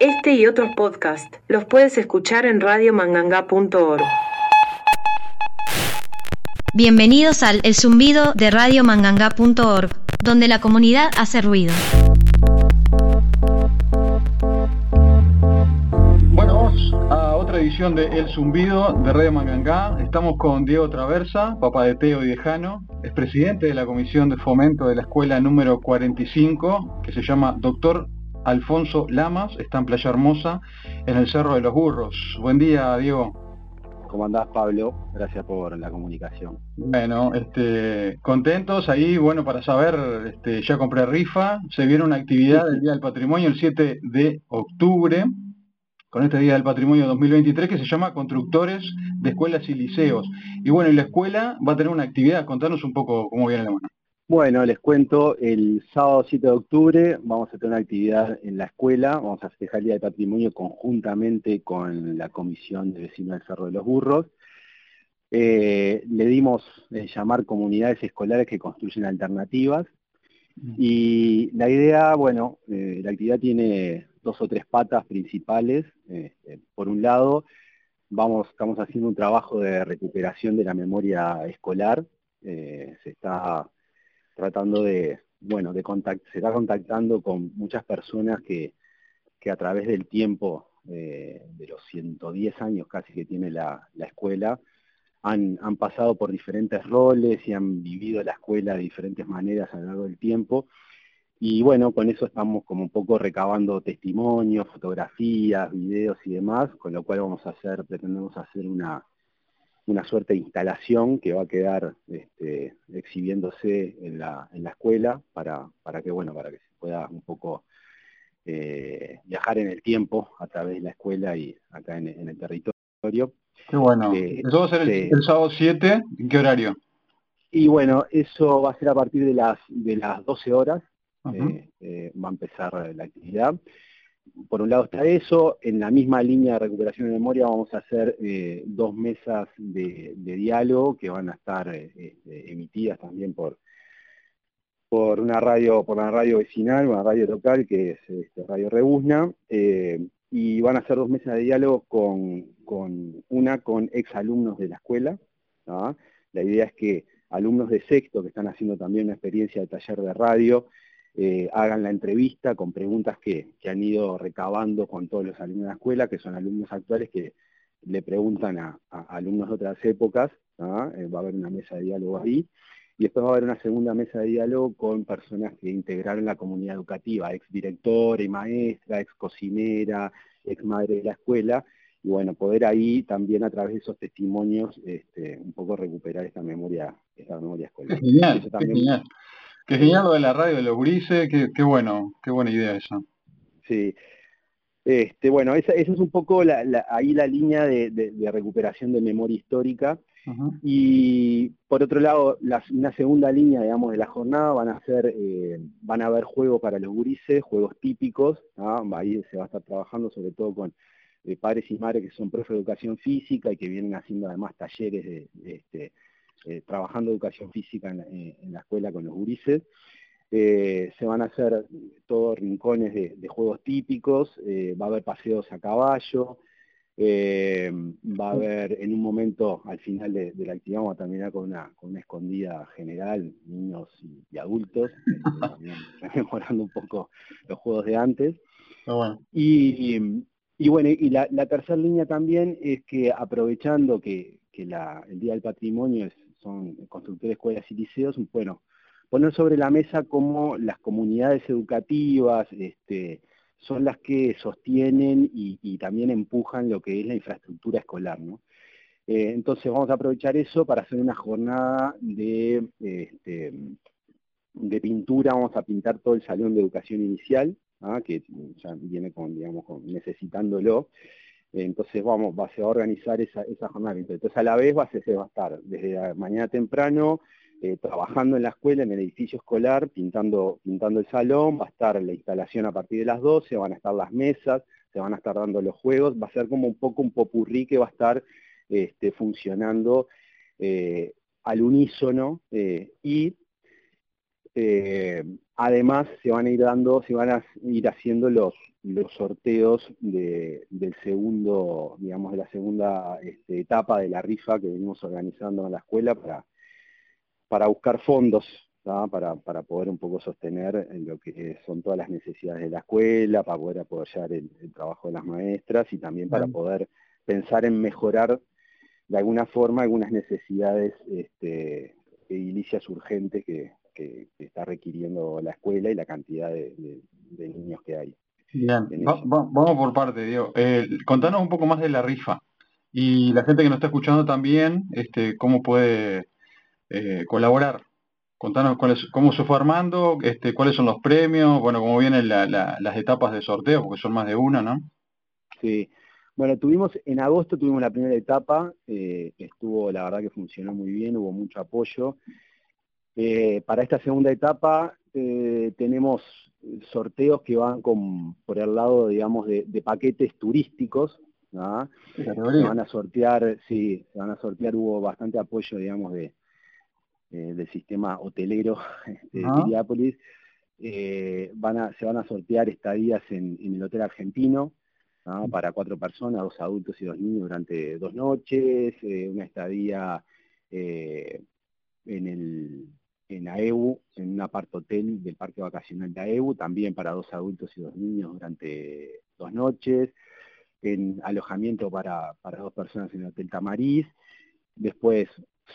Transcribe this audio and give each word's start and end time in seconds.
Este 0.00 0.34
y 0.34 0.46
otros 0.46 0.68
podcasts 0.76 1.40
los 1.48 1.64
puedes 1.64 1.98
escuchar 1.98 2.46
en 2.46 2.60
radiomanganga.org. 2.60 4.00
Bienvenidos 6.72 7.42
al 7.42 7.60
El 7.64 7.74
Zumbido 7.74 8.32
de 8.36 8.52
radiomanganga.org, 8.52 9.90
donde 10.22 10.46
la 10.46 10.60
comunidad 10.60 11.10
hace 11.18 11.42
ruido. 11.42 11.72
Bueno, 16.30 16.54
vamos 16.54 16.94
a 17.10 17.34
otra 17.34 17.58
edición 17.58 17.96
de 17.96 18.06
El 18.06 18.28
Zumbido 18.28 18.92
de 19.02 19.12
Radio 19.12 19.32
Mangangá. 19.32 19.98
Estamos 20.00 20.34
con 20.38 20.64
Diego 20.64 20.88
Traversa, 20.88 21.56
papá 21.60 21.82
de 21.82 21.96
Teo 21.96 22.22
y 22.22 22.28
de 22.28 22.36
Jano, 22.36 22.84
es 23.02 23.10
presidente 23.10 23.66
de 23.66 23.74
la 23.74 23.84
Comisión 23.84 24.28
de 24.28 24.36
Fomento 24.36 24.86
de 24.86 24.94
la 24.94 25.02
Escuela 25.02 25.40
número 25.40 25.80
45, 25.80 27.00
que 27.02 27.12
se 27.12 27.22
llama 27.22 27.56
Doctor 27.58 28.06
Alfonso 28.44 29.06
Lamas, 29.08 29.56
está 29.58 29.78
en 29.78 29.86
Playa 29.86 30.10
Hermosa, 30.10 30.60
en 31.06 31.16
el 31.16 31.28
Cerro 31.28 31.54
de 31.54 31.60
los 31.60 31.74
Burros. 31.74 32.38
Buen 32.40 32.58
día, 32.58 32.96
Diego. 32.96 33.48
¿Cómo 34.08 34.24
andás, 34.24 34.46
Pablo? 34.54 35.10
Gracias 35.12 35.44
por 35.44 35.78
la 35.78 35.90
comunicación. 35.90 36.58
Bueno, 36.76 37.34
este, 37.34 38.18
contentos 38.22 38.88
ahí, 38.88 39.18
bueno, 39.18 39.44
para 39.44 39.62
saber, 39.62 40.32
este, 40.34 40.62
ya 40.62 40.78
compré 40.78 41.04
rifa, 41.04 41.60
se 41.70 41.86
viene 41.86 42.04
una 42.04 42.16
actividad 42.16 42.64
del 42.64 42.80
Día 42.80 42.92
del 42.92 43.00
Patrimonio 43.00 43.48
el 43.48 43.58
7 43.58 44.00
de 44.02 44.42
octubre, 44.48 45.24
con 46.08 46.22
este 46.22 46.38
Día 46.38 46.54
del 46.54 46.62
Patrimonio 46.62 47.06
2023 47.06 47.68
que 47.68 47.76
se 47.76 47.84
llama 47.84 48.14
Constructores 48.14 48.82
de 49.20 49.30
Escuelas 49.30 49.68
y 49.68 49.74
Liceos. 49.74 50.26
Y 50.64 50.70
bueno, 50.70 50.90
y 50.90 50.94
la 50.94 51.02
escuela 51.02 51.58
va 51.66 51.74
a 51.74 51.76
tener 51.76 51.92
una 51.92 52.04
actividad, 52.04 52.46
contanos 52.46 52.82
un 52.84 52.94
poco 52.94 53.28
cómo 53.28 53.48
viene 53.48 53.64
la 53.64 53.72
mano. 53.72 53.88
Bueno, 54.30 54.66
les 54.66 54.78
cuento, 54.78 55.38
el 55.38 55.82
sábado 55.94 56.22
7 56.28 56.46
de 56.46 56.52
octubre 56.52 57.18
vamos 57.22 57.48
a 57.48 57.52
tener 57.52 57.68
una 57.68 57.78
actividad 57.78 58.38
en 58.42 58.58
la 58.58 58.66
escuela, 58.66 59.14
vamos 59.16 59.42
a 59.42 59.48
festejar 59.48 59.78
el 59.78 59.84
Día 59.84 59.94
del 59.94 60.02
Patrimonio 60.02 60.52
conjuntamente 60.52 61.62
con 61.62 62.18
la 62.18 62.28
Comisión 62.28 62.92
de 62.92 63.00
Vecinos 63.00 63.38
del 63.38 63.46
Cerro 63.46 63.64
de 63.64 63.72
los 63.72 63.86
Burros. 63.86 64.26
Eh, 65.30 66.04
le 66.10 66.26
dimos 66.26 66.62
eh, 66.90 67.06
llamar 67.06 67.46
comunidades 67.46 68.02
escolares 68.02 68.46
que 68.46 68.58
construyen 68.58 69.06
alternativas 69.06 69.86
y 70.76 71.50
la 71.54 71.70
idea, 71.70 72.14
bueno, 72.14 72.58
eh, 72.68 73.00
la 73.02 73.12
actividad 73.12 73.38
tiene 73.38 74.08
dos 74.22 74.42
o 74.42 74.48
tres 74.48 74.66
patas 74.66 75.06
principales. 75.06 75.86
por 76.74 76.88
un 76.90 77.00
lado, 77.00 77.46
vamos, 78.10 78.48
estamos 78.50 78.78
haciendo 78.78 79.08
un 79.08 79.14
trabajo 79.14 79.58
de 79.60 79.86
recuperación 79.86 80.54
de 80.58 80.64
la 80.64 80.74
memoria 80.74 81.46
escolar. 81.46 82.04
se 82.42 82.98
está 83.04 83.70
tratando 84.38 84.84
de, 84.84 85.18
bueno, 85.40 85.72
de 85.72 85.82
se 86.32 86.38
está 86.38 86.52
contactando 86.52 87.20
con 87.20 87.50
muchas 87.56 87.84
personas 87.84 88.40
que, 88.42 88.72
a 89.50 89.56
través 89.56 89.88
del 89.88 90.06
tiempo, 90.06 90.70
eh, 90.88 91.42
de 91.56 91.66
los 91.66 91.84
110 91.90 92.62
años 92.62 92.86
casi 92.86 93.12
que 93.12 93.24
tiene 93.24 93.50
la, 93.50 93.88
escuela, 93.96 94.60
han, 95.22 95.58
pasado 95.76 96.14
por 96.14 96.30
diferentes 96.30 96.84
roles 96.86 97.40
y 97.48 97.52
han 97.52 97.82
vivido 97.82 98.22
la 98.22 98.32
escuela 98.32 98.74
de 98.74 98.80
diferentes 98.80 99.26
maneras 99.26 99.70
a 99.72 99.78
lo 99.78 99.86
largo 99.86 100.04
del 100.04 100.18
tiempo. 100.18 100.68
Y 101.40 101.62
bueno, 101.62 101.90
con 101.90 102.08
eso 102.08 102.26
estamos 102.26 102.64
como 102.64 102.84
un 102.84 102.90
poco 102.90 103.18
recabando 103.18 103.80
testimonios, 103.80 104.68
fotografías, 104.68 105.72
videos 105.72 106.18
y 106.24 106.34
demás, 106.34 106.70
con 106.76 106.92
lo 106.92 107.02
cual 107.02 107.22
vamos 107.22 107.44
a 107.44 107.50
hacer, 107.50 107.84
pretendemos 107.84 108.36
hacer 108.36 108.68
una, 108.68 109.04
una 109.88 110.04
suerte 110.04 110.34
de 110.34 110.40
instalación 110.40 111.18
que 111.18 111.32
va 111.32 111.42
a 111.42 111.46
quedar 111.46 111.94
este, 112.06 112.74
exhibiéndose 112.92 113.96
en 114.02 114.18
la, 114.18 114.48
escuela 114.52 115.20
para, 115.32 115.66
para, 115.82 116.02
que 116.02 116.10
bueno 116.10 116.34
para 116.34 116.50
que 116.50 116.58
se 116.58 116.68
pueda 116.78 117.08
un 117.08 117.22
poco 117.22 117.64
eh, 118.44 119.20
viajar 119.24 119.58
en 119.58 119.70
el 119.70 119.82
tiempo 119.82 120.30
a 120.38 120.46
través 120.46 120.74
de 120.74 120.80
la 120.82 120.90
escuela 120.90 121.36
y 121.36 121.56
acá 121.70 121.96
en, 121.96 122.28
el 122.28 122.38
territorio. 122.38 123.32
Qué 123.68 123.76
bueno. 123.76 124.12
Eh, 124.12 124.42
¿Eso 124.44 124.60
va 124.60 124.66
a 124.66 124.68
ser 124.68 124.88
el, 124.88 125.22
sábado 125.22 125.50
7? 125.50 126.04
¿En 126.18 126.28
qué 126.28 126.38
horario? 126.38 126.76
Y 127.50 127.66
bueno, 127.66 128.04
eso 128.10 128.60
va 128.60 128.72
a 128.72 128.78
ser 128.78 128.90
a 128.90 128.94
partir 128.94 129.24
de 129.24 129.32
las, 129.32 129.58
de 129.68 129.96
las 129.96 130.22
12 130.24 130.52
horas. 130.52 130.82
Eh, 131.80 132.12
va 132.22 132.28
a 132.28 132.32
empezar 132.32 132.94
la 132.94 133.04
actividad 133.04 133.54
por 134.48 134.62
un 134.62 134.70
lado 134.70 134.84
está 134.84 135.04
eso, 135.04 135.58
en 135.62 135.80
la 135.80 135.90
misma 135.90 136.22
línea 136.22 136.54
de 136.54 136.58
recuperación 136.60 137.08
de 137.08 137.14
memoria 137.14 137.46
vamos 137.46 137.72
a 137.74 137.78
hacer 137.78 138.16
eh, 138.22 138.62
dos 138.66 138.94
mesas 138.94 139.48
de, 139.56 140.14
diálogo 140.16 140.96
que 140.96 141.10
van 141.10 141.28
a 141.28 141.32
estar 141.32 141.68
este, 141.74 142.50
emitidas 142.50 142.98
también 142.98 143.34
por, 143.34 143.58
por 144.88 145.20
una 145.20 145.40
radio, 145.40 145.84
por 145.84 145.98
la 145.98 146.10
radio 146.10 146.38
vecinal, 146.38 146.88
una 146.88 147.02
radio 147.02 147.26
local 147.26 147.66
que 147.66 147.90
es 147.90 147.98
este, 148.08 148.44
Radio 148.44 148.70
Rebuzna, 148.70 149.30
eh, 149.48 150.00
y 150.30 150.60
van 150.60 150.76
a 150.76 150.86
ser 150.86 150.96
dos 150.96 151.08
mesas 151.08 151.34
de 151.34 151.40
diálogo 151.40 151.84
con, 151.88 153.24
una 153.28 153.58
con 153.58 153.90
exalumnos 153.92 154.58
de 154.58 154.68
la 154.68 154.76
escuela. 154.76 155.18
La 155.66 156.42
idea 156.42 156.64
es 156.64 156.72
que 156.74 157.04
alumnos 157.30 157.68
de 157.68 157.82
sexto 157.82 158.22
que 158.22 158.28
están 158.28 158.48
haciendo 158.48 158.76
también 158.76 159.06
una 159.06 159.14
experiencia 159.14 159.60
de 159.60 159.68
taller 159.68 160.00
de 160.00 160.14
radio, 160.14 160.66
eh, 161.14 161.48
hagan 161.52 161.82
la 161.82 161.90
entrevista 161.90 162.54
con 162.54 162.72
preguntas 162.72 163.18
que, 163.18 163.48
han 163.66 163.82
ido 163.82 164.18
recabando 164.18 164.86
con 164.86 165.08
todos 165.08 165.26
los 165.26 165.40
alumnos 165.40 165.62
de 165.62 165.68
la 165.68 165.74
escuela, 165.74 166.08
que 166.08 166.18
son 166.18 166.34
alumnos 166.34 166.72
actuales 166.72 167.10
que 167.10 167.34
le 167.82 168.02
preguntan 168.02 168.58
a, 168.58 168.78
alumnos 168.90 169.48
de 169.48 169.54
otras 169.54 169.84
épocas, 169.84 170.30
eh, 170.58 171.06
va 171.06 171.18
a 171.18 171.22
haber 171.22 171.34
una 171.34 171.50
mesa 171.50 171.76
de 171.76 171.82
diálogo 171.82 172.18
ahí, 172.18 172.46
y 172.96 173.04
después 173.04 173.24
va 173.24 173.28
a 173.28 173.32
haber 173.32 173.44
una 173.44 173.60
segunda 173.60 173.94
mesa 173.94 174.20
de 174.20 174.26
diálogo 174.26 174.74
con 174.74 175.04
personas 175.04 175.54
que 175.60 175.70
integraron 175.70 176.24
la 176.24 176.36
comunidad 176.36 176.76
educativa, 176.76 177.32
ex 177.32 177.46
directora 177.50 178.22
y 178.22 178.28
maestra, 178.28 179.00
ex 179.00 179.14
cocinera, 179.14 180.12
ex 180.44 180.64
madre 180.64 180.96
de 180.96 181.04
la 181.04 181.12
escuela, 181.12 181.64
y 182.02 182.08
bueno, 182.08 182.34
poder 182.34 182.64
ahí 182.64 183.02
también 183.02 183.44
a 183.44 183.50
través 183.50 183.74
de 183.74 183.80
esos 183.80 183.98
testimonios 183.98 184.80
este, 184.84 185.36
un 185.38 185.52
poco 185.52 185.76
recuperar 185.76 186.24
esta 186.26 186.42
memoria, 186.42 186.94
esta 187.16 187.40
memoria 187.40 187.66
escolar. 187.66 187.98
genial. 188.60 189.04
Qué 189.68 189.76
genial 189.76 190.04
lo 190.04 190.12
de 190.14 190.20
la 190.20 190.32
radio 190.32 190.56
de 190.56 190.62
los 190.62 190.74
gurises, 190.74 191.28
qué, 191.28 191.62
bueno, 191.62 192.14
qué 192.22 192.30
buena 192.30 192.50
idea 192.50 192.74
esa. 192.74 193.02
Sí. 193.66 193.94
Este, 194.82 195.28
bueno, 195.28 195.54
esa, 195.54 195.72
es 195.72 195.90
un 195.90 196.10
poco 196.10 196.42
ahí 196.88 197.12
la 197.12 197.26
línea 197.26 197.66
de, 197.66 198.30
recuperación 198.32 198.92
de 198.92 199.02
memoria 199.02 199.36
histórica. 199.36 199.98
Y 200.62 201.50
por 201.68 201.82
otro 201.82 202.00
lado, 202.00 202.38
una 202.70 202.92
segunda 202.96 203.30
línea, 203.30 203.62
digamos, 203.62 203.92
de 203.92 203.98
la 203.98 204.06
jornada 204.06 204.52
van 204.52 204.68
a 204.68 204.80
ser, 204.80 205.14
eh, 205.14 205.58
van 205.82 206.00
a 206.00 206.06
haber 206.06 206.24
juegos 206.24 206.62
para 206.62 206.78
los 206.78 206.92
gurises, 206.92 207.42
juegos 207.42 207.78
típicos, 207.78 208.38
ahí 208.94 209.22
se 209.30 209.36
va 209.36 209.44
a 209.44 209.46
estar 209.46 209.62
trabajando 209.62 210.10
sobre 210.10 210.32
todo 210.32 210.54
con 210.54 210.72
eh, 211.24 211.36
padres 211.36 211.70
y 211.70 211.78
madres 211.78 212.02
que 212.02 212.16
son 212.16 212.30
profes 212.30 212.50
de 212.50 212.56
educación 212.56 212.96
física 212.96 213.52
y 213.52 213.56
que 213.56 213.68
vienen 213.68 213.94
haciendo 213.94 214.28
además 214.28 214.54
talleres 214.56 215.04
de, 215.04 215.28
este, 215.44 215.92
eh, 216.44 216.62
trabajando 216.66 217.10
educación 217.10 217.50
física 217.50 217.90
en, 217.90 218.00
eh, 218.00 218.36
la 218.48 218.60
escuela 218.60 218.92
con 218.92 219.04
los 219.04 219.14
gurises. 219.14 219.62
Eh, 220.30 220.92
se 220.98 221.06
van 221.06 221.22
a 221.22 221.26
hacer 221.26 221.66
todos 222.06 222.38
rincones 222.38 222.92
de, 222.94 223.28
juegos 223.28 223.62
típicos, 223.62 224.38
va 224.80 224.86
a 224.86 224.88
haber 224.88 225.02
paseos 225.02 225.50
a 225.50 225.58
caballo, 225.58 226.38
va 226.98 228.28
a 228.28 228.32
haber 228.32 228.82
en 228.82 228.92
un 228.92 229.00
momento 229.00 229.62
al 229.64 229.78
final 229.78 230.12
de, 230.12 230.34
la 230.36 230.52
actividad 230.52 230.80
vamos 230.80 230.94
a 230.94 230.98
terminar 230.98 231.32
con 231.32 231.44
una, 231.44 231.72
con 231.76 231.90
una 231.90 232.00
escondida 232.00 232.66
general, 232.76 233.32
niños 233.46 233.88
y, 234.30 234.36
adultos, 234.36 234.90
mejorando 236.14 236.64
un 236.64 236.70
poco 236.70 237.10
los 237.48 237.58
juegos 237.60 237.86
de 237.86 237.96
antes. 237.96 238.36
Y, 239.32 240.68
bueno, 240.68 240.88
y 240.88 241.10
la, 241.10 241.46
tercera 241.46 241.76
línea 241.76 242.06
también 242.06 242.58
es 242.60 242.84
que 242.84 243.12
aprovechando 243.12 244.00
que, 244.00 244.38
el 244.52 245.20
Día 245.20 245.34
del 245.34 245.40
Patrimonio 245.40 246.06
es 246.06 246.14
son 246.42 246.74
constructores 246.86 247.30
de 247.30 247.32
escuelas 247.32 247.70
y 247.70 247.74
liceos, 247.74 248.18
bueno, 248.32 248.62
poner 249.08 249.32
sobre 249.34 249.56
la 249.56 249.70
mesa 249.70 250.02
cómo 250.04 250.56
las 250.56 250.78
comunidades 250.78 251.42
educativas 251.48 252.46
este, 252.52 253.22
son 253.58 253.84
las 253.84 253.98
que 253.98 254.36
sostienen 254.40 255.30
y, 255.32 255.78
también 255.78 256.10
empujan 256.10 256.68
lo 256.68 256.80
que 256.80 257.00
es 257.00 257.06
la 257.06 257.14
infraestructura 257.14 257.80
escolar. 257.80 258.20
¿no? 258.20 258.40
Eh, 259.06 259.32
entonces 259.32 259.70
vamos 259.72 259.90
a 259.90 259.94
aprovechar 259.94 260.36
eso 260.36 260.64
para 260.64 260.82
hacer 260.82 261.00
una 261.00 261.14
jornada 261.14 261.94
de, 262.00 262.66
este, 262.80 263.52
de 264.52 264.80
pintura, 264.80 265.32
vamos 265.34 265.56
a 265.56 265.62
pintar 265.62 265.98
todo 265.98 266.14
el 266.14 266.22
salón 266.22 266.54
de 266.54 266.60
educación 266.60 267.02
inicial, 267.02 267.56
¿ah? 267.80 268.00
que 268.04 268.22
ya 268.56 268.74
viene 268.74 269.12
con, 269.12 269.34
digamos, 269.34 269.64
necesitándolo, 269.82 270.88
entonces 271.52 272.02
vamos, 272.02 272.34
va, 272.38 272.48
se 272.54 272.60
va 272.62 272.68
a 272.68 272.70
organizar 272.70 273.20
esa, 273.20 273.44
jornada. 273.68 273.98
Entonces 273.98 274.36
a 274.36 274.42
la 274.42 274.56
vez 274.56 274.76
va, 274.76 274.84
a 274.84 275.26
estar 275.26 275.58
desde 275.62 276.14
mañana 276.14 276.48
temprano 276.48 277.20
eh, 277.60 277.76
trabajando 277.76 278.36
en 278.36 278.44
la 278.44 278.50
escuela, 278.50 278.82
en 278.82 278.92
el 278.92 279.00
edificio 279.00 279.38
escolar, 279.38 279.88
pintando, 279.88 280.60
pintando 280.62 281.00
el 281.00 281.06
salón, 281.08 281.58
va 281.60 281.66
a 281.66 281.68
estar 281.70 282.00
la 282.00 282.12
instalación 282.12 282.66
a 282.66 282.72
partir 282.72 283.00
de 283.00 283.06
las 283.06 283.20
12, 283.20 283.56
van 283.56 283.72
a 283.72 283.76
estar 283.76 283.94
las 283.94 284.12
mesas, 284.12 284.62
se 284.92 285.00
van 285.00 285.12
a 285.12 285.16
estar 285.16 285.34
dando 285.34 285.60
los 285.60 285.74
juegos, 285.76 286.14
va 286.14 286.28
a 286.28 286.32
ser 286.32 286.48
como 286.48 286.68
un 286.68 286.76
poco 286.76 287.02
un 287.02 287.10
popurrí 287.10 287.66
que 287.66 287.78
va 287.78 287.86
a 287.86 287.90
estar 287.90 288.22
este, 288.68 289.12
funcionando 289.12 290.08
eh, 290.58 291.14
al 291.44 291.62
unísono 291.62 292.42
eh, 292.50 292.92
y 293.02 293.34
además 295.54 296.08
se 296.20 296.32
van 296.32 296.46
a 296.46 296.50
ir 296.50 296.58
dando, 296.58 297.00
se 297.06 297.14
van 297.14 297.30
a 297.30 297.44
ir 297.62 297.86
haciendo 297.86 298.28
los, 298.28 298.54
los 298.82 299.12
sorteos 299.14 299.92
del 300.00 300.94
segundo, 301.02 301.96
digamos, 301.98 302.32
de 302.32 302.38
la 302.38 302.48
segunda 302.50 303.18
este, 303.22 303.60
etapa 303.60 304.00
de 304.00 304.08
la 304.08 304.22
rifa 304.22 304.58
que 304.60 304.68
venimos 304.68 305.02
organizando 305.02 305.66
en 305.66 305.72
la 305.72 305.78
escuela 305.78 306.14
para, 306.14 306.44
para 307.48 307.66
buscar 307.66 308.00
fondos, 308.00 308.46
para, 308.82 309.36
para, 309.36 309.62
poder 309.62 309.90
un 309.90 309.98
poco 309.98 310.20
sostener 310.20 310.88
lo 310.92 311.18
que 311.18 311.58
son 311.66 311.82
todas 311.82 311.98
las 311.98 312.08
necesidades 312.08 312.62
de 312.62 312.70
la 312.70 312.78
escuela, 312.78 313.42
para 313.42 313.58
poder 313.58 313.80
apoyar 313.80 314.32
el, 314.32 314.50
trabajo 314.72 315.08
de 315.08 315.14
las 315.14 315.24
maestras 315.24 315.92
y 315.92 315.98
también 315.98 316.30
para 316.30 316.46
poder 316.46 316.88
pensar 317.24 317.64
en 317.64 317.78
mejorar 317.80 318.40
de 319.08 319.18
alguna 319.18 319.44
forma 319.44 319.82
algunas 319.82 320.10
necesidades 320.10 320.94
este, 321.10 321.96
edilicias 322.28 322.88
urgentes 322.88 323.44
que, 323.44 323.76
está 324.38 324.64
requiriendo 324.64 325.40
la 325.42 325.50
escuela 325.50 325.90
y 325.90 325.94
la 325.94 326.06
cantidad 326.06 326.52
de 326.52 326.92
niños 327.36 327.82
que 327.82 327.96
hay. 327.96 328.14
Bien, 328.52 328.86
vamos 329.04 329.76
por 329.76 329.92
parte, 329.92 330.24
Diego. 330.24 330.52
Eh, 330.54 330.88
contanos 331.04 331.42
un 331.42 331.48
poco 331.48 331.66
más 331.66 331.80
de 331.80 331.90
la 331.90 332.00
rifa 332.00 332.38
y 332.90 333.32
la 333.32 333.44
gente 333.44 333.62
que 333.62 333.68
nos 333.68 333.76
está 333.76 333.88
escuchando 333.88 334.24
también, 334.24 334.84
este, 334.92 335.36
cómo 335.36 335.62
puede 335.62 336.28
eh, 336.88 337.24
colaborar. 337.26 337.82
Contanos 338.38 338.78
cómo 339.12 339.32
se 339.32 339.44
fue 339.44 339.56
armando, 339.56 340.18
este, 340.22 340.54
cuáles 340.54 340.76
son 340.76 340.86
los 340.86 341.00
premios, 341.02 341.60
bueno, 341.60 341.80
cómo 341.80 341.98
vienen 341.98 342.28
las 342.28 342.96
etapas 342.96 343.32
de 343.32 343.42
sorteo, 343.42 343.82
porque 343.82 344.00
son 344.00 344.12
más 344.12 344.26
de 344.26 344.36
una, 344.36 344.62
¿no? 344.62 344.78
Sí, 345.60 345.90
bueno, 346.36 346.56
tuvimos, 346.56 346.92
en 347.04 347.20
agosto 347.20 347.58
tuvimos 347.58 347.80
la 347.80 347.90
primera 347.90 348.14
etapa, 348.14 348.72
eh, 348.86 349.32
estuvo, 349.38 349.90
la 349.90 350.04
verdad 350.04 350.20
que 350.20 350.30
funcionó 350.30 350.72
muy 350.72 350.92
bien, 350.92 351.16
hubo 351.16 351.32
mucho 351.32 351.58
apoyo. 351.60 352.16
para 353.66 353.82
esta 353.82 353.98
segunda 353.98 354.30
etapa 354.30 354.96
tenemos 355.76 356.22
sorteos 356.90 357.42
que 357.42 357.56
van 357.56 357.82
con, 357.82 358.34
por 358.44 358.58
el 358.58 358.74
lado, 358.74 359.08
digamos, 359.08 359.46
de, 359.46 359.82
paquetes 359.84 360.34
turísticos. 360.36 361.20
Se 362.16 362.24
van 362.24 362.80
a 362.80 362.86
sortear, 362.86 363.58
sí, 363.68 364.04
se 364.12 364.18
van 364.18 364.30
a 364.30 364.36
sortear, 364.36 364.76
hubo 364.76 365.00
bastante 365.00 365.38
apoyo, 365.38 365.78
digamos, 365.78 366.12
de, 366.12 366.34
eh, 367.30 367.54
del 367.54 367.68
sistema 367.70 368.18
hotelero 368.20 368.78
de 369.32 369.42
Piriápolis. 369.42 370.16
Eh, 370.80 371.50
van 371.54 371.78
a, 371.78 371.92
se 371.94 372.04
van 372.04 372.16
a 372.16 372.24
sortear 372.24 372.68
estadías 372.68 373.22
en, 373.30 373.58
el 373.60 373.82
Hotel 373.82 374.02
Argentino, 374.02 374.72
para 375.50 375.72
cuatro 375.72 375.98
personas, 375.98 376.40
dos 376.40 376.58
adultos 376.58 377.02
y 377.02 377.04
dos 377.04 377.18
niños 377.18 377.42
durante 377.42 377.98
dos 377.98 378.14
noches, 378.14 378.94
eh, 379.02 379.28
una 379.28 379.44
estadía 379.44 380.24
en 380.70 381.46
el 382.06 382.86
en 383.28 383.48
AEU, 383.48 384.00
en 384.16 384.32
un 384.32 384.40
apart 384.40 384.68
hotel 384.74 385.22
del 385.22 385.36
parque 385.36 385.60
vacacional 385.60 386.12
de 386.12 386.20
AEU, 386.20 386.54
también 386.54 386.94
para 386.94 387.12
dos 387.12 387.32
adultos 387.32 387.70
y 387.76 387.82
dos 387.82 387.94
niños 387.94 388.32
durante 388.32 389.20
dos 389.38 389.52
noches, 389.52 390.10
en 390.82 391.20
alojamiento 391.22 391.90
para, 391.90 392.34
dos 392.56 392.72
personas 392.72 393.12
en 393.14 393.22
el 393.22 393.26
Hotel 393.28 393.50
Tamariz, 393.50 394.06
después 394.74 395.28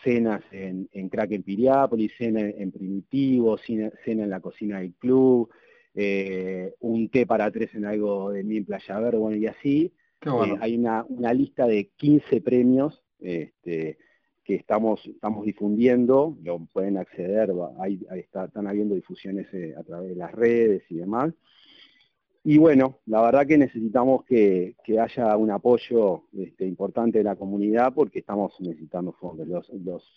cenas 0.03 0.41
en, 0.51 0.89
en 0.91 1.09
Kraken 1.09 1.44
Piriápolis, 1.44 2.13
cena 2.17 2.41
en 2.41 2.71
Primitivo, 2.71 3.57
cena, 3.57 3.91
en 4.05 4.29
la 4.29 4.39
cocina 4.39 4.79
del 4.79 4.94
club, 4.94 5.50
eh, 5.94 6.73
un 6.79 7.09
té 7.09 7.27
para 7.27 7.51
tres 7.51 7.75
en 7.75 7.85
algo 7.85 8.31
de 8.31 8.44
mí 8.44 8.57
en 8.57 8.65
Playa 8.65 9.00
Verde, 9.00 9.17
bueno, 9.17 9.38
y 9.38 9.45
así. 9.47 9.94
Eh, 10.25 10.57
hay 10.61 10.77
una, 10.77 11.05
una, 11.09 11.33
lista 11.33 11.67
de 11.67 11.89
15 11.97 12.39
premios 12.39 13.03
este, 13.19 13.97
que 14.44 14.56
estamos, 14.56 15.06
estamos 15.06 15.45
difundiendo, 15.45 16.38
lo 16.44 16.66
pueden 16.72 16.98
acceder, 16.98 17.51
están 18.16 18.68
habiendo 18.68 18.95
difusiones 18.95 19.48
eh, 19.54 19.74
a 19.78 19.84
través 19.84 20.10
de 20.10 20.16
las 20.16 20.31
redes 20.31 20.84
y 20.90 20.95
demás. 20.95 21.34
Y 22.45 22.57
bueno, 22.57 23.00
la 23.06 23.22
verdad 23.22 23.48
que 23.48 23.57
necesitamos 23.57 24.25
que, 24.25 24.75
haya 25.01 25.38
un 25.38 25.50
apoyo 25.50 26.24
este, 26.34 26.66
importante 26.66 27.19
de 27.19 27.24
la 27.24 27.38
comunidad 27.38 27.94
porque 27.94 28.19
estamos 28.19 28.54
necesitando 28.60 29.13
fondos. 29.13 29.48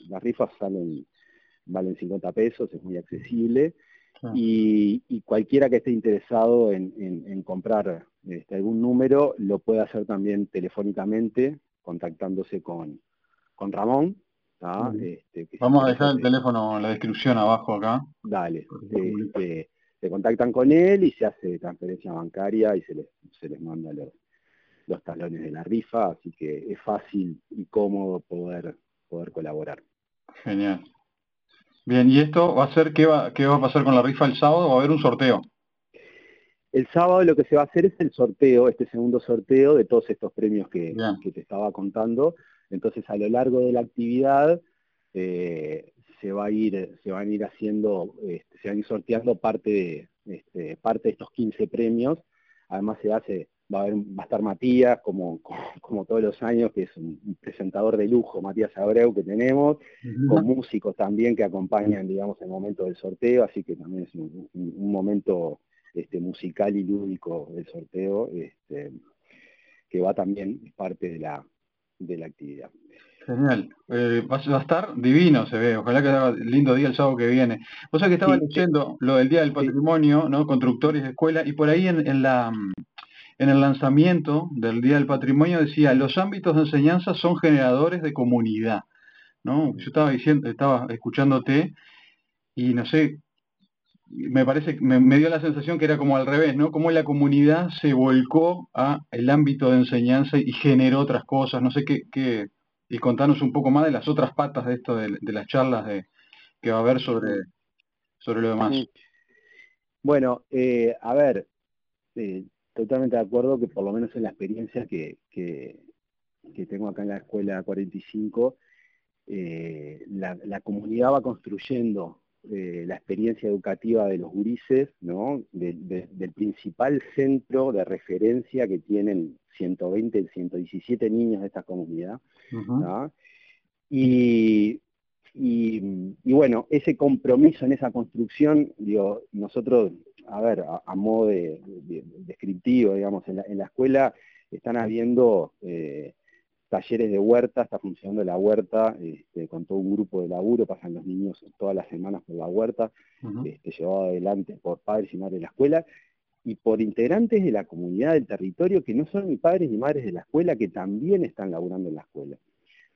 las 0.08 0.22
rifas 0.22 0.50
salen, 0.58 1.06
valen 1.66 1.94
50 1.96 2.32
pesos, 2.32 2.68
es 2.72 2.82
muy 2.82 2.96
accesible. 2.96 3.74
Y, 4.34 5.20
cualquiera 5.24 5.68
que 5.68 5.76
esté 5.76 5.92
interesado 5.92 6.72
en, 6.72 7.42
comprar 7.44 8.06
este, 8.26 8.56
algún 8.56 8.80
número 8.80 9.34
lo 9.38 9.60
puede 9.60 9.80
hacer 9.80 10.04
también 10.04 10.46
telefónicamente 10.46 11.60
contactándose 11.82 12.60
con, 12.60 13.00
con 13.56 13.72
Ramón. 13.72 14.16
Este, 15.00 15.48
Vamos 15.60 15.84
a 15.84 15.88
dejar 15.88 16.12
el 16.16 16.22
teléfono 16.22 16.76
en 16.76 16.82
la 16.82 16.90
descripción 16.90 17.36
abajo 17.36 17.74
acá. 17.74 18.02
Dale, 18.22 18.66
se 20.00 20.10
contactan 20.10 20.52
con 20.52 20.70
él 20.72 21.04
y 21.04 21.10
se 21.12 21.26
hace 21.26 21.58
transferencia 21.58 22.12
bancaria 22.12 22.76
y 22.76 22.82
se 22.82 22.94
les, 22.94 23.06
se 23.38 23.48
les 23.48 23.60
manda 23.60 23.92
los, 23.92 24.08
los 24.86 25.02
talones 25.02 25.42
de 25.42 25.50
la 25.50 25.62
rifa, 25.62 26.06
así 26.06 26.32
que 26.32 26.70
es 26.70 26.80
fácil 26.80 27.40
y 27.50 27.66
cómodo 27.66 28.20
poder, 28.20 28.76
poder 29.08 29.32
colaborar. 29.32 29.82
Genial. 30.44 30.84
Bien, 31.84 32.10
¿y 32.10 32.20
esto 32.20 32.54
va 32.54 32.64
a 32.64 32.74
ser, 32.74 32.92
qué 32.92 33.06
va, 33.06 33.32
qué 33.32 33.46
va 33.46 33.56
a 33.56 33.60
pasar 33.60 33.84
con 33.84 33.94
la 33.94 34.02
rifa 34.02 34.26
el 34.26 34.36
sábado? 34.36 34.68
¿Va 34.68 34.74
a 34.74 34.78
haber 34.78 34.90
un 34.90 34.98
sorteo? 34.98 35.42
El 36.72 36.86
sábado 36.88 37.22
lo 37.24 37.36
que 37.36 37.44
se 37.44 37.56
va 37.56 37.62
a 37.62 37.66
hacer 37.66 37.86
es 37.86 37.94
el 38.00 38.12
sorteo, 38.12 38.68
este 38.68 38.86
segundo 38.90 39.20
sorteo 39.20 39.74
de 39.74 39.84
todos 39.84 40.10
estos 40.10 40.32
premios 40.32 40.68
que, 40.68 40.94
que 41.22 41.32
te 41.32 41.40
estaba 41.40 41.72
contando. 41.72 42.34
Entonces 42.70 43.04
a 43.08 43.16
lo 43.16 43.28
largo 43.28 43.60
de 43.60 43.72
la 43.72 43.80
actividad 43.80 44.60
eh, 45.14 45.92
se 46.20 46.32
va 46.32 46.46
a 46.46 46.50
ir, 46.50 46.98
se 47.02 47.12
van 47.12 47.28
a 47.28 47.34
ir 47.34 47.44
haciendo, 47.44 48.14
este, 48.22 48.58
se 48.58 48.68
van 48.68 48.76
a 48.76 48.80
ir 48.80 48.86
sorteando 48.86 49.36
parte 49.36 49.70
de, 49.70 50.08
este, 50.26 50.76
parte 50.76 51.04
de 51.04 51.10
estos 51.10 51.30
15 51.30 51.66
premios. 51.68 52.18
Además 52.68 52.98
se 53.00 53.12
hace, 53.12 53.48
va 53.72 53.82
a, 53.82 53.90
va 53.90 54.22
a 54.22 54.24
estar 54.24 54.42
Matías, 54.42 55.00
como, 55.02 55.40
como, 55.80 56.04
todos 56.04 56.22
los 56.22 56.42
años, 56.42 56.72
que 56.72 56.82
es 56.82 56.96
un, 56.96 57.36
presentador 57.40 57.96
de 57.96 58.08
lujo, 58.08 58.42
Matías 58.42 58.76
Abreu, 58.76 59.14
que 59.14 59.22
tenemos, 59.22 59.78
con 60.28 60.44
músicos 60.44 60.96
también 60.96 61.36
que 61.36 61.44
acompañan, 61.44 62.08
digamos, 62.08 62.40
el 62.42 62.48
momento 62.48 62.84
del 62.84 62.96
sorteo, 62.96 63.44
así 63.44 63.62
que 63.62 63.76
también 63.76 64.04
es 64.04 64.14
un, 64.14 64.48
momento 64.90 65.60
este, 65.94 66.20
musical 66.20 66.76
y 66.76 66.84
lúdico 66.84 67.48
del 67.54 67.66
sorteo, 67.66 68.30
este, 68.34 68.92
que 69.88 70.00
va 70.00 70.12
también, 70.12 70.72
parte 70.76 71.10
de 71.10 71.18
la, 71.20 71.46
de 71.98 72.16
la 72.16 72.26
actividad. 72.26 72.70
Genial. 73.26 73.74
Eh, 73.88 74.22
va, 74.30 74.36
a 74.36 74.60
estar 74.60 74.94
divino, 74.96 75.46
se 75.46 75.58
ve. 75.58 75.76
Ojalá 75.76 76.00
que 76.00 76.08
haga 76.08 76.30
lindo 76.32 76.74
día 76.74 76.88
el 76.88 76.94
sábado 76.94 77.16
que 77.16 77.26
viene. 77.26 77.60
Vos 77.90 78.00
sabés 78.00 78.10
que 78.10 78.22
estaba 78.22 78.36
leyendo 78.36 78.96
lo 79.00 79.16
del 79.16 79.28
Día 79.28 79.40
del 79.40 79.52
Patrimonio, 79.52 80.28
¿no? 80.28 80.46
Constructores 80.46 81.02
de 81.02 81.10
escuela, 81.10 81.42
y 81.44 81.52
por 81.52 81.68
ahí 81.68 81.88
en, 81.88 82.22
la 82.22 82.52
en 83.38 83.48
el 83.48 83.60
lanzamiento 83.60 84.48
del 84.52 84.80
Día 84.80 84.94
del 84.94 85.06
Patrimonio 85.06 85.60
decía, 85.60 85.92
los 85.94 86.16
ámbitos 86.18 86.54
de 86.54 86.62
enseñanza 86.62 87.14
son 87.14 87.36
generadores 87.36 88.02
de 88.02 88.12
comunidad. 88.12 88.82
¿no? 89.46 89.76
Yo 89.76 89.86
estaba 89.86 90.10
diciendo, 90.10 90.50
estaba 90.50 90.86
escuchándote, 90.90 91.74
y 92.54 92.74
no 92.74 92.84
sé, 92.86 93.20
me 94.08 94.44
parece, 94.44 94.78
me, 94.80 95.00
me, 95.00 95.18
dio 95.18 95.28
la 95.28 95.40
sensación 95.40 95.78
que 95.78 95.84
era 95.84 95.98
como 95.98 96.16
al 96.16 96.26
revés, 96.26 96.56
¿no? 96.56 96.70
Como 96.70 96.90
la 96.90 97.04
comunidad 97.04 97.68
se 97.80 97.92
volcó 97.92 98.70
a 98.74 99.00
el 99.10 99.28
ámbito 99.30 99.70
de 99.70 99.78
enseñanza 99.78 100.38
y 100.38 100.52
generó 100.52 101.00
otras 101.00 101.24
cosas, 101.24 101.62
no 101.62 101.70
sé 101.70 101.84
qué, 101.84 102.02
qué 102.12 102.48
y 102.88 102.98
contanos 102.98 103.42
un 103.42 103.52
poco 103.52 103.70
más 103.70 103.84
de 103.84 103.90
las 103.90 104.06
otras 104.08 104.32
patas 104.34 104.66
de 104.66 104.74
esto, 104.74 104.96
de, 104.96 105.18
las 105.20 105.46
charlas 105.46 105.86
de, 105.86 106.06
que 106.60 106.70
va 106.70 106.78
a 106.78 106.80
haber 106.80 107.00
sobre, 107.00 107.44
sobre 108.18 108.42
lo 108.42 108.50
demás. 108.50 108.86
Bueno, 110.02 110.44
eh, 110.50 110.94
a 111.00 111.14
ver, 111.14 111.48
eh, 112.14 112.44
totalmente 112.74 113.16
de 113.16 113.22
acuerdo 113.22 113.58
que 113.58 113.66
por 113.66 113.84
lo 113.84 113.92
menos 113.92 114.14
en 114.14 114.22
la 114.22 114.28
experiencia 114.30 114.86
que, 114.86 115.18
que, 115.30 115.80
tengo 116.68 116.88
acá 116.88 117.02
en 117.02 117.08
la 117.08 117.18
escuela 117.18 117.62
45, 117.62 118.56
eh, 119.26 120.04
la, 120.08 120.38
la 120.44 120.60
comunidad 120.60 121.12
va 121.12 121.20
construyendo 121.20 122.20
eh, 122.52 122.84
la 122.86 122.96
experiencia 122.96 123.48
educativa 123.48 124.06
de 124.06 124.18
los 124.18 124.30
gurises, 124.30 124.90
¿no? 125.00 125.42
del 125.52 126.32
principal 126.34 127.02
centro 127.14 127.72
de 127.72 127.84
referencia 127.84 128.68
que 128.68 128.78
tienen 128.78 129.38
120, 129.56 130.28
117 130.32 131.10
niños 131.10 131.40
de 131.40 131.46
esta 131.48 131.62
comunidad. 131.62 132.20
y, 133.90 134.80
bueno, 136.24 136.66
ese 136.70 136.96
compromiso 136.96 137.64
en 137.64 137.72
esa 137.72 137.90
construcción, 137.90 138.72
digo, 138.78 139.22
nosotros, 139.32 139.92
a 140.28 140.40
ver, 140.40 140.64
a, 140.84 140.94
modo 140.94 141.28
de, 141.28 141.60
descriptivo, 142.18 142.94
digamos, 142.94 143.26
en 143.28 143.36
la, 143.36 143.42
en 143.48 143.58
la, 143.58 143.64
escuela 143.64 144.14
están 144.50 144.76
habiendo 144.76 145.52
eh, 145.62 146.14
talleres 146.68 147.10
de 147.10 147.18
huerta, 147.18 147.62
está 147.62 147.78
funcionando 147.78 148.24
la 148.24 148.36
huerta 148.36 148.96
este, 149.00 149.48
con 149.48 149.64
todo 149.64 149.78
un 149.78 149.92
grupo 149.92 150.22
de 150.22 150.28
laburo, 150.28 150.66
pasan 150.66 150.94
los 150.94 151.06
niños 151.06 151.44
todas 151.58 151.74
las 151.74 151.88
semanas 151.88 152.22
por 152.26 152.36
la 152.36 152.46
huerta, 152.46 152.92
este, 153.44 153.70
llevado 153.70 154.06
adelante 154.06 154.58
por 154.60 154.78
padres 154.80 155.12
y 155.12 155.16
madres 155.16 155.34
de 155.34 155.40
la 155.42 155.48
escuela, 155.48 155.86
y 156.44 156.54
por 156.54 156.80
integrantes 156.80 157.42
de 157.42 157.50
la 157.50 157.64
comunidad 157.64 158.12
del 158.12 158.26
territorio 158.26 158.84
que 158.84 158.94
no 158.94 159.04
son 159.06 159.28
ni 159.28 159.36
padres 159.36 159.68
ni 159.68 159.78
madres 159.78 160.04
de 160.04 160.12
la 160.12 160.20
escuela, 160.20 160.54
que 160.54 160.68
también 160.68 161.24
están 161.24 161.50
laburando 161.50 161.88
en 161.88 161.96
la 161.96 162.02
escuela. 162.02 162.38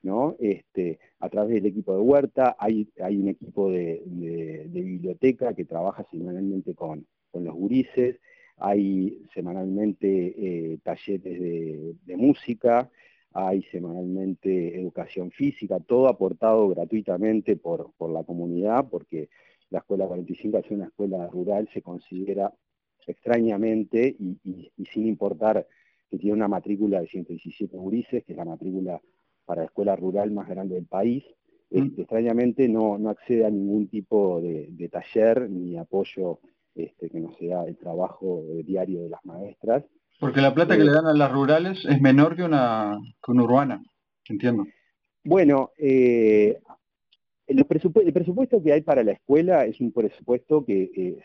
¿no? 0.03 0.35
Este, 0.39 0.99
a 1.19 1.29
través 1.29 1.55
del 1.55 1.65
equipo 1.65 1.93
de 1.93 1.99
huerta, 1.99 2.55
hay, 2.57 2.87
hay 3.01 3.17
un 3.17 3.27
equipo 3.27 3.69
de, 3.69 4.01
biblioteca 4.69 5.53
que 5.53 5.65
trabaja 5.65 6.05
semanalmente 6.11 6.73
con, 6.75 7.05
con 7.29 7.43
los 7.43 7.53
gurises, 7.53 8.19
hay 8.57 9.23
semanalmente 9.33 10.07
eh, 10.07 10.77
talleres 10.83 11.95
de, 12.05 12.17
música, 12.17 12.89
hay 13.33 13.63
semanalmente 13.63 14.79
educación 14.79 15.31
física, 15.31 15.79
todo 15.79 16.07
aportado 16.07 16.67
gratuitamente 16.69 17.55
por, 17.55 17.91
la 18.11 18.23
comunidad, 18.23 18.87
porque 18.89 19.29
la 19.69 19.79
Escuela 19.79 20.07
45, 20.07 20.57
al 20.57 20.63
ser 20.63 20.73
una 20.73 20.87
escuela 20.87 21.27
rural, 21.27 21.69
se 21.73 21.81
considera 21.81 22.53
extrañamente 23.07 24.15
y, 24.19 24.71
sin 24.91 25.07
importar 25.07 25.65
que 26.09 26.17
tiene 26.17 26.35
una 26.35 26.47
matrícula 26.49 26.99
de 26.99 27.07
117 27.07 27.77
gurises, 27.77 28.23
que 28.25 28.33
es 28.33 28.37
la 28.37 28.45
matrícula 28.45 29.01
para 29.45 29.61
la 29.61 29.67
escuela 29.67 29.95
rural 29.95 30.31
más 30.31 30.47
grande 30.49 30.75
del 30.75 30.85
país, 30.85 31.23
mm. 31.69 31.77
este, 31.77 32.01
extrañamente 32.01 32.67
no, 32.67 32.95
accede 33.09 33.45
a 33.45 33.49
ningún 33.49 33.87
tipo 33.87 34.41
de, 34.41 34.67
de 34.71 34.89
taller 34.89 35.49
ni 35.49 35.77
apoyo 35.77 36.39
este, 36.75 37.09
que 37.09 37.19
no 37.19 37.33
sea 37.33 37.63
el 37.63 37.77
trabajo 37.77 38.43
diario 38.65 39.03
de 39.03 39.09
las 39.09 39.23
maestras. 39.25 39.83
Porque 40.21 40.39
la 40.39 40.53
plata 40.53 40.77
que 40.77 40.83
le 40.83 40.91
eh, 40.91 40.93
dan 40.93 41.07
a 41.07 41.13
las 41.13 41.31
rurales 41.31 41.83
es 41.83 41.99
menor 41.99 42.35
que 42.35 42.43
una, 42.43 42.95
que 43.25 43.31
una 43.31 43.43
urbana, 43.43 43.83
entiendo. 44.29 44.67
Bueno, 45.23 45.71
eh, 45.79 46.59
el, 47.47 47.65
presupuesto, 47.65 48.61
que 48.61 48.71
hay 48.71 48.81
para 48.81 49.03
la 49.03 49.13
escuela 49.13 49.65
es 49.65 49.81
un 49.81 49.91
presupuesto 49.91 50.63
que 50.63 50.91
eh, 50.95 51.17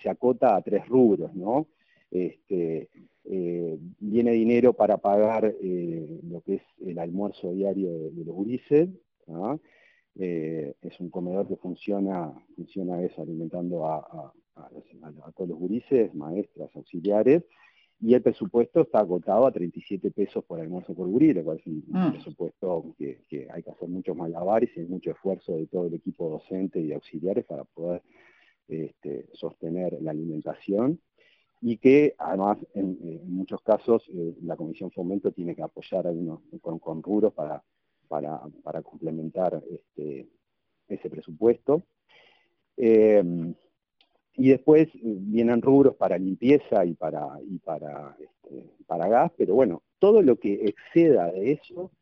se, 0.00 0.08
acota 0.08 0.54
a 0.54 0.62
tres 0.62 0.86
rubros, 0.86 1.34
¿no? 1.34 1.66
Este, 2.12 2.88
viene 3.24 4.30
dinero 4.30 4.72
para 4.72 4.98
pagar 4.98 5.52
lo 5.52 6.40
que 6.42 6.54
es 6.54 6.62
el 6.86 6.98
almuerzo 7.00 7.52
diario 7.52 7.90
de, 7.90 8.24
los 8.24 8.34
gurises, 8.36 8.88
es 10.14 11.00
un 11.00 11.10
comedor 11.10 11.48
que 11.48 11.56
funciona, 11.56 12.32
funciona 12.54 13.02
eso, 13.02 13.22
alimentando 13.22 13.84
a 13.86 14.32
a, 14.56 15.32
todos 15.32 15.50
los 15.50 15.58
gurises, 15.58 16.14
maestras, 16.14 16.70
auxiliares, 16.74 17.42
y 18.00 18.14
el 18.14 18.22
presupuesto 18.22 18.82
está 18.82 18.98
agotado 18.98 19.46
a 19.46 19.52
37 19.52 20.10
pesos 20.10 20.44
por 20.44 20.60
almuerzo 20.60 20.94
por 20.94 21.08
gurí, 21.08 21.32
lo 21.32 21.44
cual 21.44 21.58
es 21.58 21.66
un, 21.66 21.84
mm. 21.88 22.12
presupuesto 22.12 22.94
que, 22.98 23.48
hay 23.50 23.62
que 23.62 23.70
hacer 23.70 23.88
muchos 23.88 24.16
malabares 24.16 24.70
y 24.76 24.80
hay 24.80 24.86
mucho 24.86 25.12
esfuerzo 25.12 25.56
de 25.56 25.66
todo 25.66 25.86
el 25.86 25.94
equipo 25.94 26.28
docente 26.28 26.80
y 26.80 26.92
auxiliares 26.92 27.44
para 27.44 27.64
poder 27.64 28.02
este, 28.68 29.28
sostener 29.32 29.96
la 30.02 30.10
alimentación 30.10 31.00
y 31.60 31.78
que 31.78 32.14
además 32.18 32.58
en, 32.74 32.98
muchos 33.24 33.62
casos 33.62 34.04
eh, 34.12 34.34
la 34.42 34.56
Comisión 34.56 34.90
Fomento 34.90 35.32
tiene 35.32 35.54
que 35.54 35.62
apoyar 35.62 36.06
a 36.06 36.10
uno, 36.10 36.42
con, 36.60 36.78
con 36.78 37.02
rubros 37.02 37.32
para, 37.32 37.62
para, 38.08 38.82
complementar 38.82 39.62
este, 39.70 40.28
ese 40.88 41.08
presupuesto. 41.08 41.84
Eh, 42.76 43.54
y 44.36 44.48
después 44.48 44.88
vienen 45.02 45.62
rubros 45.62 45.94
para 45.96 46.18
limpieza 46.18 46.84
y 46.84 46.94
para, 46.94 47.38
y 47.48 47.58
para, 47.58 48.16
este, 48.18 48.64
para 48.86 49.08
gas, 49.08 49.32
pero 49.36 49.54
bueno, 49.54 49.82
todo 49.98 50.22
lo 50.22 50.36
que 50.36 50.66
exceda 50.66 51.30
de 51.30 51.52
eso, 51.52 51.92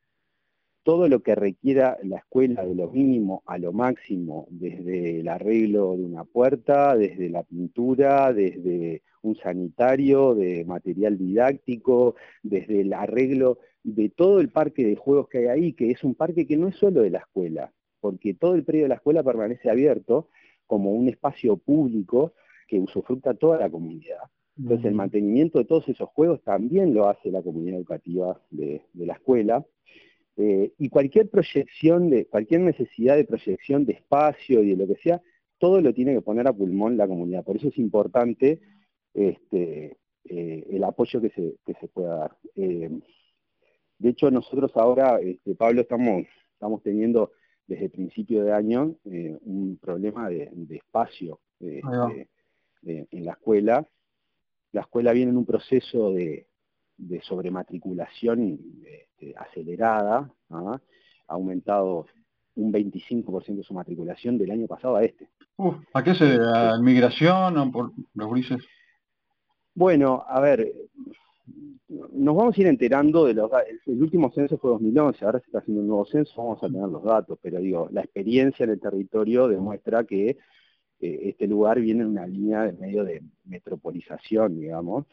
todo 0.83 1.09
lo 1.09 1.23
que 1.23 1.35
requiera 1.35 1.99
la 2.03 2.19
escuela 2.19 2.65
de 2.65 2.75
lo 2.75 2.91
mínimo 2.91 3.43
a 3.47 3.59
lo 3.59 3.73
máximo, 3.73 4.47
desde 4.51 5.21
el 5.21 5.29
arreglo 5.29 5.97
de 5.97 6.05
una 6.05 6.25
puerta, 6.25 6.97
desde 6.97 7.29
la 7.29 7.45
pintura, 7.45 8.33
desde 8.33 9.03
un 9.23 9.37
sanitario, 9.37 10.35
de 10.35 10.65
material 10.65 11.19
didáctico, 11.19 12.17
desde 12.43 12.81
el 12.81 12.93
arreglo 12.93 13.59
de 13.85 14.09
todo 14.09 14.41
el 14.41 14.49
parque 14.49 14.85
de 14.85 14.97
juegos 14.97 15.29
que 15.29 15.39
hay 15.39 15.47
ahí, 15.47 15.73
que 15.75 15.91
es 15.91 16.03
un 16.03 16.15
parque 16.15 16.47
que 16.47 16.57
no 16.57 16.69
es 16.69 16.77
solo 16.77 17.03
de 17.03 17.11
la 17.11 17.19
escuela, 17.19 17.73
porque 18.01 18.35
todo 18.35 18.55
el 18.55 18.65
predio 18.65 18.85
de 18.85 18.89
la 18.89 18.97
escuela 18.97 19.23
permanece 19.23 19.71
abierto, 19.71 20.29
como 20.73 20.93
un 20.93 21.07
espacio 21.07 21.59
público 21.59 22.33
que 22.67 22.81
usufructa 22.81 23.35
toda 23.35 23.59
la 23.59 23.69
comunidad. 23.69 24.23
Entonces 24.57 24.87
el 24.87 24.95
mantenimiento 24.95 25.59
de 25.59 25.67
todos 25.67 25.87
esos 25.87 26.09
juegos 26.09 26.43
también 26.45 26.95
lo 26.95 27.11
hace 27.11 27.31
la 27.31 27.43
comunidad 27.43 27.77
educativa 27.77 28.41
de, 28.51 28.81
la 28.95 29.13
escuela. 29.13 29.67
Eh, 30.39 30.73
y 30.79 30.89
cualquier 30.89 31.29
proyección, 31.29 32.09
de, 32.09 32.25
cualquier 32.25 32.63
necesidad 32.63 33.17
de 33.17 33.27
proyección 33.27 33.85
de 33.85 33.93
espacio 33.93 34.63
y 34.63 34.71
de 34.71 34.77
lo 34.79 34.87
que 34.87 34.99
sea, 35.03 35.21
todo 35.59 35.83
lo 35.83 35.93
tiene 35.93 36.15
que 36.15 36.23
poner 36.23 36.49
a 36.49 36.55
pulmón 36.55 36.97
la 36.97 37.07
comunidad. 37.07 37.45
Por 37.45 37.57
eso 37.57 37.69
es 37.69 37.77
importante 37.77 38.59
este, 39.13 39.99
eh, 40.25 40.67
el 40.71 40.85
apoyo 40.85 41.21
que 41.21 41.29
se, 41.29 41.57
que 41.67 41.75
se 41.75 41.89
pueda 41.89 42.17
dar. 42.17 42.37
Eh, 42.57 42.89
de 43.99 44.09
hecho, 44.09 44.31
nosotros 44.31 44.73
ahora, 44.77 45.21
este, 45.21 45.55
Pablo, 45.55 45.83
estamos, 45.83 46.25
estamos 46.55 46.83
teniendo 46.83 47.33
desde 47.67 47.87
el 47.87 47.91
principio 47.91 48.45
de 48.45 48.53
año 48.53 48.97
eh, 49.05 49.37
un 49.43 49.79
problema 49.79 50.29
de, 50.29 50.51
espacio 50.71 51.41
en 51.61 53.25
la 53.25 53.33
escuela. 53.33 53.87
La 54.73 54.83
escuela 54.83 55.13
viene 55.13 55.31
en 55.31 55.37
un 55.37 55.47
proceso 55.47 56.13
de, 56.13 56.47
sobrematriculación 57.23 58.59
este, 58.87 59.35
acelerada, 59.37 60.33
¿ah? 60.51 60.81
ha 61.29 61.33
aumentado 61.33 62.07
un 62.55 62.73
25% 62.73 63.57
de 63.57 63.63
su 63.63 63.75
matriculación 63.75 64.39
del 64.39 64.51
año 64.51 64.67
pasado 64.67 64.97
a 64.97 65.05
este. 65.05 65.29
¿A 65.95 66.03
qué 66.03 66.15
se 66.15 66.25
debe? 66.25 66.45
¿A 66.55 66.79
migración 66.79 67.57
o 67.57 67.73
por 67.73 67.93
los 68.15 68.31
grises? 68.31 68.65
Bueno, 69.75 70.25
a 70.29 70.41
ver, 70.41 70.73
nos 72.13 72.37
vamos 72.37 72.57
a 72.57 72.61
ir 72.61 72.67
enterando 72.67 73.25
de 73.27 73.35
los 73.35 73.51
el 73.87 74.03
último 74.03 74.33
censo 74.33 74.59
fue 74.59 74.71
2011, 74.71 75.25
ahora 75.25 75.41
se 75.41 75.47
está 75.47 75.59
haciendo 75.59 75.83
un 75.83 75.89
nuevo 75.89 76.07
censo, 76.07 76.33
vamos 76.37 76.63
a 76.63 76.69
tener 76.69 76.89
los 76.89 77.03
datos, 77.03 77.39
pero 77.43 77.61
digo, 77.61 77.89
la 77.93 78.03
experiencia 78.03 78.65
en 78.65 78.71
el 78.71 78.81
territorio 78.81 79.49
demuestra 79.49 80.05
que 80.05 80.39
eh, 81.01 81.21
este 81.25 81.47
lugar 81.47 81.81
viene 81.81 82.03
en 82.03 82.11
una 82.11 82.27
línea 82.27 82.63
de 82.63 82.73
medio 82.75 83.05
de 83.05 83.23
metropolización, 83.45 84.61
digamos, 84.61 85.07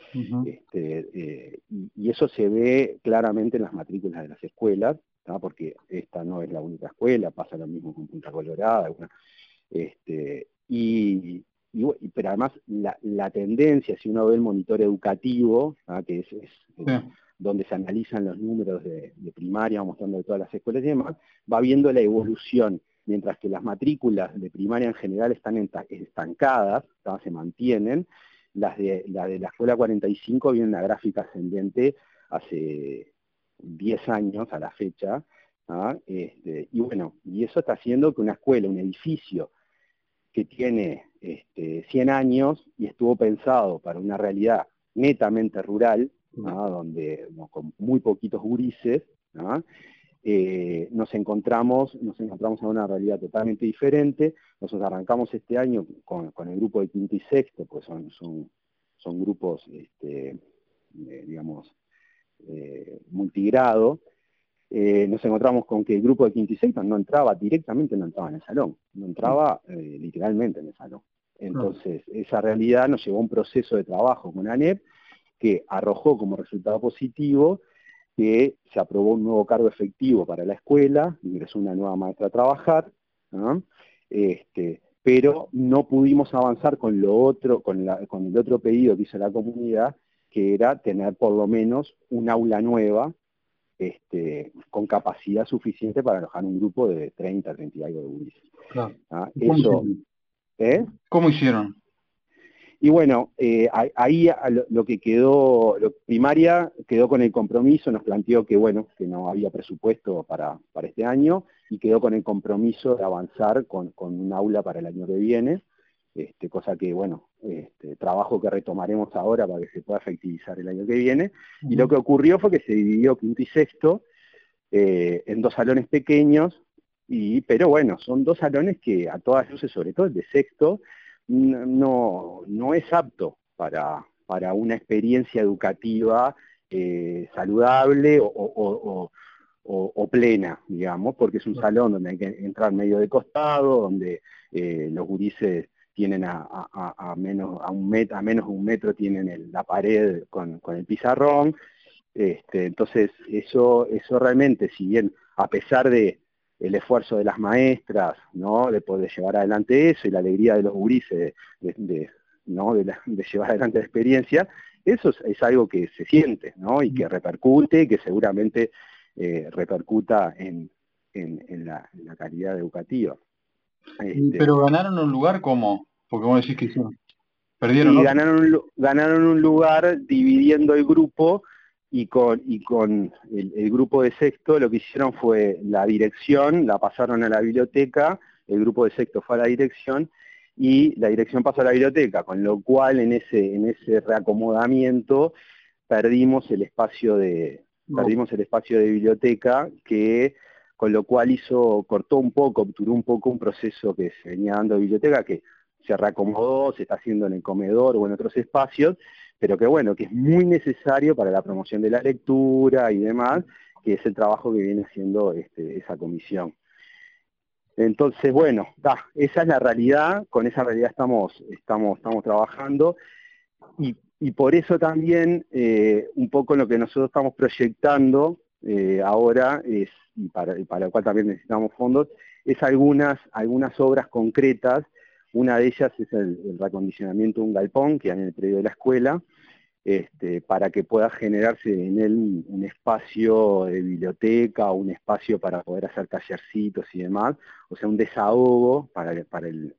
este, 0.45 1.09
eh, 1.13 1.59
y, 1.95 2.09
eso 2.09 2.27
se 2.27 2.47
ve 2.47 2.99
claramente 3.01 3.57
en 3.57 3.63
las 3.63 3.73
matrículas 3.73 4.23
de 4.23 4.29
las 4.29 4.43
escuelas, 4.43 4.97
porque 5.41 5.75
esta 5.89 6.23
no 6.23 6.41
es 6.41 6.51
la 6.51 6.61
única 6.61 6.87
escuela, 6.87 7.29
pasa 7.29 7.57
lo 7.57 7.67
mismo 7.67 7.93
con 7.93 8.07
Punta 8.07 8.31
Colorada, 8.31 8.89
este, 9.69 10.47
y, 10.67 11.43
pero 12.13 12.29
además 12.29 12.51
la, 12.67 13.29
tendencia, 13.29 13.97
si 14.01 14.09
uno 14.09 14.25
ve 14.25 14.35
el 14.35 14.41
monitor 14.41 14.81
educativo, 14.81 15.75
¿ah? 15.87 16.01
que 16.05 16.19
es, 16.19 16.27
donde 17.37 17.63
se 17.65 17.75
analizan 17.75 18.25
los 18.25 18.37
números 18.37 18.83
de, 18.83 19.13
primaria, 19.33 19.83
mostrando 19.83 20.21
todas 20.23 20.39
las 20.39 20.53
escuelas 20.53 20.83
y 20.83 20.87
demás, 20.87 21.15
va 21.51 21.61
viendo 21.61 21.91
la 21.91 22.01
evolución, 22.01 22.81
mientras 23.05 23.37
que 23.37 23.49
las 23.49 23.63
matrículas 23.63 24.39
de 24.39 24.49
primaria 24.49 24.87
en 24.87 24.93
general 24.95 25.31
están 25.31 25.57
estancadas, 25.89 26.83
se 27.23 27.31
mantienen, 27.31 28.07
las 28.53 28.77
de, 28.77 29.05
la 29.07 29.27
de 29.27 29.39
la 29.39 29.47
escuela 29.47 29.75
45 29.75 30.51
viene 30.51 30.67
una 30.67 30.81
gráfica 30.81 31.21
ascendente 31.21 31.95
hace 32.29 33.13
10 33.59 34.09
años 34.09 34.47
a 34.51 34.59
la 34.59 34.71
fecha, 34.71 35.23
¿ah? 35.67 35.95
este, 36.07 36.67
y 36.71 36.79
bueno, 36.81 37.15
y 37.23 37.43
eso 37.43 37.59
está 37.59 37.73
haciendo 37.73 38.13
que 38.13 38.21
una 38.21 38.33
escuela, 38.33 38.67
un 38.67 38.79
edificio 38.79 39.51
que 40.33 40.45
tiene 40.45 41.05
este, 41.21 41.85
100 41.89 42.09
años 42.09 42.65
y 42.77 42.85
estuvo 42.85 43.15
pensado 43.15 43.79
para 43.79 43.99
una 43.99 44.17
realidad 44.17 44.67
netamente 44.95 45.61
rural, 45.61 46.11
donde 46.31 47.27
con 47.49 47.73
muy 47.77 47.99
poquitos 47.99 48.41
gurises, 48.41 49.03
eh, 50.21 50.89
nos 50.91 51.13
encontramos 51.13 51.95
nos 52.01 52.19
encontramos 52.19 52.61
en 52.61 52.67
una 52.67 52.87
realidad 52.87 53.19
totalmente 53.19 53.65
diferente. 53.65 54.35
Nosotros 54.59 54.85
arrancamos 54.85 55.33
este 55.33 55.57
año 55.57 55.85
con, 56.03 56.31
el 56.47 56.55
grupo 56.57 56.81
de 56.81 56.89
quinto 56.89 57.15
y 57.15 57.21
sexto, 57.21 57.65
pues 57.65 57.85
son, 57.85 58.09
son, 58.11 58.49
son 58.97 59.21
grupos, 59.21 59.65
este, 59.71 60.31
eh, 60.31 61.23
digamos, 61.25 61.73
eh, 62.47 63.01
multigrado, 63.11 63.99
eh, 64.71 65.07
nos 65.07 65.23
encontramos 65.25 65.65
con 65.65 65.83
que 65.83 65.95
el 65.95 66.01
grupo 66.01 66.25
de 66.25 66.31
quinto 66.31 66.53
y 66.53 66.57
sexto 66.57 66.83
no 66.83 66.95
entraba 66.95 67.33
directamente, 67.33 67.97
no 67.97 68.05
entraba 68.05 68.29
en 68.29 68.35
el 68.35 68.43
salón, 68.43 68.77
no 68.93 69.05
entraba 69.05 69.61
eh, 69.67 69.97
literalmente 69.99 70.59
en 70.59 70.67
el 70.67 70.75
salón. 70.75 71.01
Entonces, 71.39 72.03
esa 72.07 72.41
realidad 72.41 72.87
nos 72.87 73.03
llevó 73.03 73.17
a 73.17 73.21
un 73.21 73.29
proceso 73.29 73.77
de 73.77 73.83
trabajo 73.83 74.31
con 74.31 74.47
ANEP 74.47 74.83
que 75.39 75.63
arrojó 75.69 76.17
como 76.17 76.35
resultado 76.35 76.79
positivo 76.81 77.61
que 78.15 78.57
se 78.73 78.79
aprobó 78.81 79.13
un 79.13 79.23
nuevo 79.23 79.45
cargo 79.45 79.69
efectivo 79.69 80.25
para 80.25 80.43
la 80.43 80.53
escuela, 80.53 81.17
ingresó 81.23 81.57
una 81.57 81.73
nueva 81.73 81.95
maestra 81.95 82.27
a 82.27 82.29
trabajar, 82.29 82.91
este, 84.09 84.81
pero 85.01 85.47
no 85.53 85.87
pudimos 85.87 86.33
avanzar 86.33 86.77
con 86.77 86.99
lo 86.99 87.17
otro, 87.17 87.61
con, 87.61 87.87
con 88.07 88.25
el 88.27 88.37
otro 88.37 88.59
pedido 88.59 88.97
que 88.97 89.03
hizo 89.03 89.17
la 89.17 89.31
comunidad, 89.31 89.95
que 90.29 90.53
era 90.53 90.79
tener 90.79 91.15
por 91.15 91.31
lo 91.31 91.47
menos 91.47 91.95
un 92.09 92.29
aula 92.29 92.61
nueva 92.61 93.13
este, 93.79 94.51
con 94.69 94.85
capacidad 94.85 95.45
suficiente 95.45 96.03
para 96.03 96.19
alojar 96.19 96.43
un 96.43 96.59
grupo 96.59 96.87
de 96.87 97.11
30, 97.11 97.55
30 97.55 97.79
y 97.79 97.83
algo 97.83 98.01
de 98.01 98.07
gurises. 98.07 98.43
Ah, 99.09 99.31
eso, 99.39 99.83
¿eh? 100.59 100.85
¿Cómo 101.09 101.29
hicieron? 101.29 101.79
Y 102.81 102.89
bueno, 102.89 103.31
eh, 103.37 103.67
ahí 103.95 104.29
lo 104.69 104.85
que 104.85 104.99
quedó, 104.99 105.77
lo 105.79 105.91
primaria 106.05 106.71
quedó 106.87 107.09
con 107.09 107.21
el 107.21 107.31
compromiso, 107.31 107.91
nos 107.91 108.03
planteó 108.03 108.45
que 108.45 108.55
bueno, 108.55 108.87
que 108.97 109.05
no 109.05 109.27
había 109.27 109.49
presupuesto 109.49 110.23
para, 110.23 110.57
para 110.71 110.87
este 110.87 111.03
año 111.03 111.43
y 111.69 111.77
quedó 111.77 111.99
con 111.99 112.13
el 112.13 112.23
compromiso 112.23 112.95
de 112.95 113.03
avanzar 113.03 113.65
con, 113.65 113.93
un 113.97 114.31
aula 114.33 114.61
para 114.61 114.79
el 114.79 114.85
año 114.85 115.05
que 115.07 115.17
viene. 115.17 115.61
Este, 116.15 116.49
cosa 116.49 116.75
que, 116.75 116.93
bueno, 116.93 117.29
este, 117.41 117.95
trabajo 117.95 118.41
que 118.41 118.49
retomaremos 118.49 119.15
ahora 119.15 119.47
para 119.47 119.61
que 119.61 119.69
se 119.69 119.81
pueda 119.81 119.99
efectivizar 119.99 120.59
el 120.59 120.67
año 120.67 120.85
que 120.85 120.95
viene. 120.95 121.31
Y 121.61 121.75
lo 121.75 121.87
que 121.87 121.95
ocurrió 121.95 122.39
fue 122.39 122.51
que 122.51 122.59
se 122.59 122.73
dividió 122.73 123.17
quinto 123.17 123.41
y 123.41 123.45
sexto 123.45 124.03
eh, 124.71 125.23
en 125.25 125.41
dos 125.41 125.53
salones 125.53 125.87
pequeños, 125.87 126.61
y, 127.07 127.41
pero 127.41 127.69
bueno, 127.69 127.97
son 127.97 128.23
dos 128.23 128.37
salones 128.37 128.77
que 128.79 129.09
a 129.09 129.17
todas 129.17 129.49
luces, 129.49 129.71
sobre 129.71 129.93
todo 129.93 130.05
el 130.05 130.13
de 130.13 130.23
sexto, 130.31 130.79
no, 131.27 132.41
no 132.47 132.73
es 132.73 132.91
apto 132.93 133.37
para, 133.55 134.05
para 134.25 134.53
una 134.53 134.75
experiencia 134.75 135.41
educativa 135.41 136.35
eh, 136.69 137.29
saludable 137.33 138.19
o, 138.21 139.11
plena, 140.11 140.59
digamos, 140.67 141.15
porque 141.15 141.37
es 141.37 141.45
un 141.45 141.55
salón 141.55 141.93
donde 141.93 142.11
hay 142.11 142.17
que 142.17 142.25
entrar 142.25 142.71
medio 142.71 142.97
de 142.97 143.07
costado, 143.07 143.81
donde 143.81 144.21
eh, 144.51 144.89
los 144.91 145.05
gurises 145.05 145.69
tienen 145.99 146.23
a, 146.23 147.13
menos 147.17 147.59
a 147.61 147.71
un 147.71 147.89
metro, 147.89 148.15
a 148.15 148.21
menos 148.21 148.45
de 148.45 148.51
un 148.53 148.63
metro 148.63 148.93
tienen 148.93 149.51
la 149.51 149.63
pared 149.63 150.23
con, 150.29 150.61
el 150.65 150.85
pizarrón. 150.85 151.57
Este, 152.13 152.67
entonces, 152.67 153.11
eso, 153.27 153.85
eso 153.87 154.17
realmente, 154.17 154.69
si 154.69 154.87
bien 154.87 155.13
a 155.35 155.49
pesar 155.49 155.89
de 155.89 156.21
el 156.57 156.75
esfuerzo 156.75 157.17
de 157.17 157.25
las 157.25 157.37
maestras, 157.37 158.15
¿no? 158.31 158.71
de 158.71 158.79
poder 158.79 159.11
llevar 159.13 159.35
adelante 159.35 159.89
eso 159.89 160.07
y 160.07 160.11
la 160.11 160.19
alegría 160.19 160.55
de 160.55 160.63
los 160.63 160.71
gurises 160.71 161.33
de, 161.59 162.09
¿no? 162.45 162.75
de, 162.75 162.95
llevar 163.05 163.49
adelante 163.49 163.79
la 163.79 163.83
experiencia, 163.83 164.47
eso 164.85 165.09
es, 165.25 165.43
algo 165.43 165.67
que 165.67 165.89
se 165.97 166.05
siente 166.05 166.53
¿no? 166.55 166.81
y 166.81 166.93
que 166.93 167.09
repercute, 167.09 167.81
y 167.81 167.87
que 167.89 167.97
seguramente 167.97 168.71
eh, 169.17 169.49
repercuta 169.51 170.33
en, 170.37 170.71
la, 171.13 171.89
calidad 172.17 172.57
educativa. 172.57 173.17
Este, 173.99 174.37
Pero 174.37 174.57
ganaron 174.57 174.97
un 174.97 175.11
lugar 175.11 175.41
como 175.41 175.87
porque 176.09 176.25
vos 176.25 176.41
decís 176.41 176.57
que 176.57 176.65
hicieron. 176.65 176.97
Perdieron. 177.59 177.99
Y 177.99 178.03
ganaron, 178.03 178.61
ganaron 178.75 179.25
un 179.25 179.41
lugar 179.41 179.99
dividiendo 180.05 180.73
el 180.73 180.85
grupo 180.85 181.43
y 181.91 182.07
con, 182.07 182.41
y 182.45 182.63
con 182.63 183.11
el, 183.31 183.69
grupo 183.69 184.01
de 184.03 184.11
sexto 184.11 184.59
lo 184.59 184.69
que 184.69 184.77
hicieron 184.77 185.13
fue 185.13 185.59
la 185.63 185.85
dirección, 185.85 186.65
la 186.65 186.77
pasaron 186.77 187.23
a 187.23 187.29
la 187.29 187.41
biblioteca, 187.41 188.19
el 188.47 188.61
grupo 188.61 188.85
de 188.85 188.91
sexto 188.91 189.21
fue 189.21 189.35
a 189.35 189.39
la 189.39 189.47
dirección 189.47 190.09
y 190.55 190.97
la 190.99 191.09
dirección 191.09 191.43
pasó 191.43 191.61
a 191.61 191.65
la 191.65 191.71
biblioteca, 191.71 192.23
con 192.23 192.43
lo 192.43 192.61
cual 192.61 192.99
en 192.99 193.13
ese, 193.13 193.55
en 193.55 193.69
ese 193.69 194.01
reacomodamiento 194.01 195.33
perdimos 195.87 196.49
el 196.51 196.61
espacio 196.61 197.17
de, 197.17 197.65
perdimos 197.93 198.31
el 198.31 198.41
espacio 198.41 198.79
de 198.79 198.89
biblioteca 198.89 199.69
que 199.83 200.35
con 200.79 200.93
lo 200.93 201.03
cual 201.03 201.29
hizo, 201.29 201.83
cortó 201.83 202.15
un 202.15 202.31
poco, 202.31 202.61
obturó 202.61 202.93
un 202.93 203.03
poco 203.03 203.29
un 203.29 203.37
proceso 203.37 203.93
que 203.93 204.13
se 204.23 204.29
venía 204.29 204.53
dando 204.53 204.75
de 204.75 204.79
biblioteca 204.79 205.25
que 205.25 205.43
se 205.85 205.97
reacomodó, 205.97 206.71
se 206.71 206.83
está 206.83 206.95
haciendo 206.95 207.27
en 207.27 207.33
el 207.33 207.41
comedor 207.41 207.97
o 207.97 208.05
en 208.05 208.13
otros 208.13 208.37
espacios, 208.37 208.95
pero 209.37 209.57
que 209.57 209.67
bueno, 209.67 209.93
que 209.93 210.05
es 210.05 210.11
muy 210.13 210.45
necesario 210.45 211.17
para 211.17 211.31
la 211.31 211.41
promoción 211.41 211.81
de 211.81 211.89
la 211.89 212.01
lectura 212.01 212.93
y 212.93 212.99
demás, 212.99 213.43
que 213.83 213.95
es 213.95 214.05
el 214.05 214.15
trabajo 214.15 214.53
que 214.53 214.61
viene 214.61 214.83
haciendo 214.83 215.33
este, 215.33 215.79
esa 215.79 215.97
comisión. 215.97 216.55
Entonces, 217.75 218.31
bueno, 218.31 218.69
esa 219.15 219.41
es 219.41 219.47
la 219.49 219.59
realidad, 219.59 220.27
con 220.29 220.47
esa 220.47 220.63
realidad 220.63 220.91
estamos, 220.91 221.43
estamos, 221.49 221.97
estamos 221.97 222.23
trabajando 222.23 222.95
y, 223.77 223.97
por 224.31 224.55
eso 224.55 224.79
también 224.79 225.45
eh, 225.51 226.07
un 226.15 226.29
poco 226.29 226.55
lo 226.55 226.69
que 226.69 226.77
nosotros 226.77 227.07
estamos 227.07 227.33
proyectando 227.35 228.39
eh, 228.63 229.01
ahora 229.03 229.61
es, 229.65 229.89
y 230.15 230.29
para, 230.29 230.55
para 230.65 230.85
lo 230.85 230.91
cual 230.91 231.03
también 231.03 231.27
necesitamos 231.27 231.71
fondos, 231.73 232.07
es 232.45 232.61
algunas, 232.63 233.19
algunas 233.31 233.79
obras 233.79 234.07
concretas. 234.07 234.85
Una 235.33 235.57
de 235.57 235.67
ellas 235.67 235.91
es 235.99 236.11
el, 236.13 236.57
reacondicionamiento 236.57 237.41
de 237.41 237.47
un 237.47 237.53
galpón 237.53 237.99
que 237.99 238.11
hay 238.11 238.17
en 238.17 238.25
el 238.25 238.33
predio 238.33 238.57
de 238.57 238.63
la 238.63 238.69
escuela, 238.69 239.21
este, 239.85 240.41
para 240.41 240.69
que 240.69 240.83
pueda 240.83 241.09
generarse 241.09 241.71
en 241.71 241.99
él 241.99 242.43
un, 242.47 242.63
espacio 242.63 243.65
de 243.65 243.81
biblioteca, 243.81 244.71
un 244.71 244.91
espacio 244.91 245.39
para 245.39 245.63
poder 245.63 245.85
hacer 245.85 246.07
tallercitos 246.07 246.85
y 246.93 247.03
demás, 247.03 247.35
o 247.69 247.75
sea, 247.75 247.87
un 247.87 247.97
desahogo 247.97 248.89
para, 248.93 249.11
el, 249.13 249.75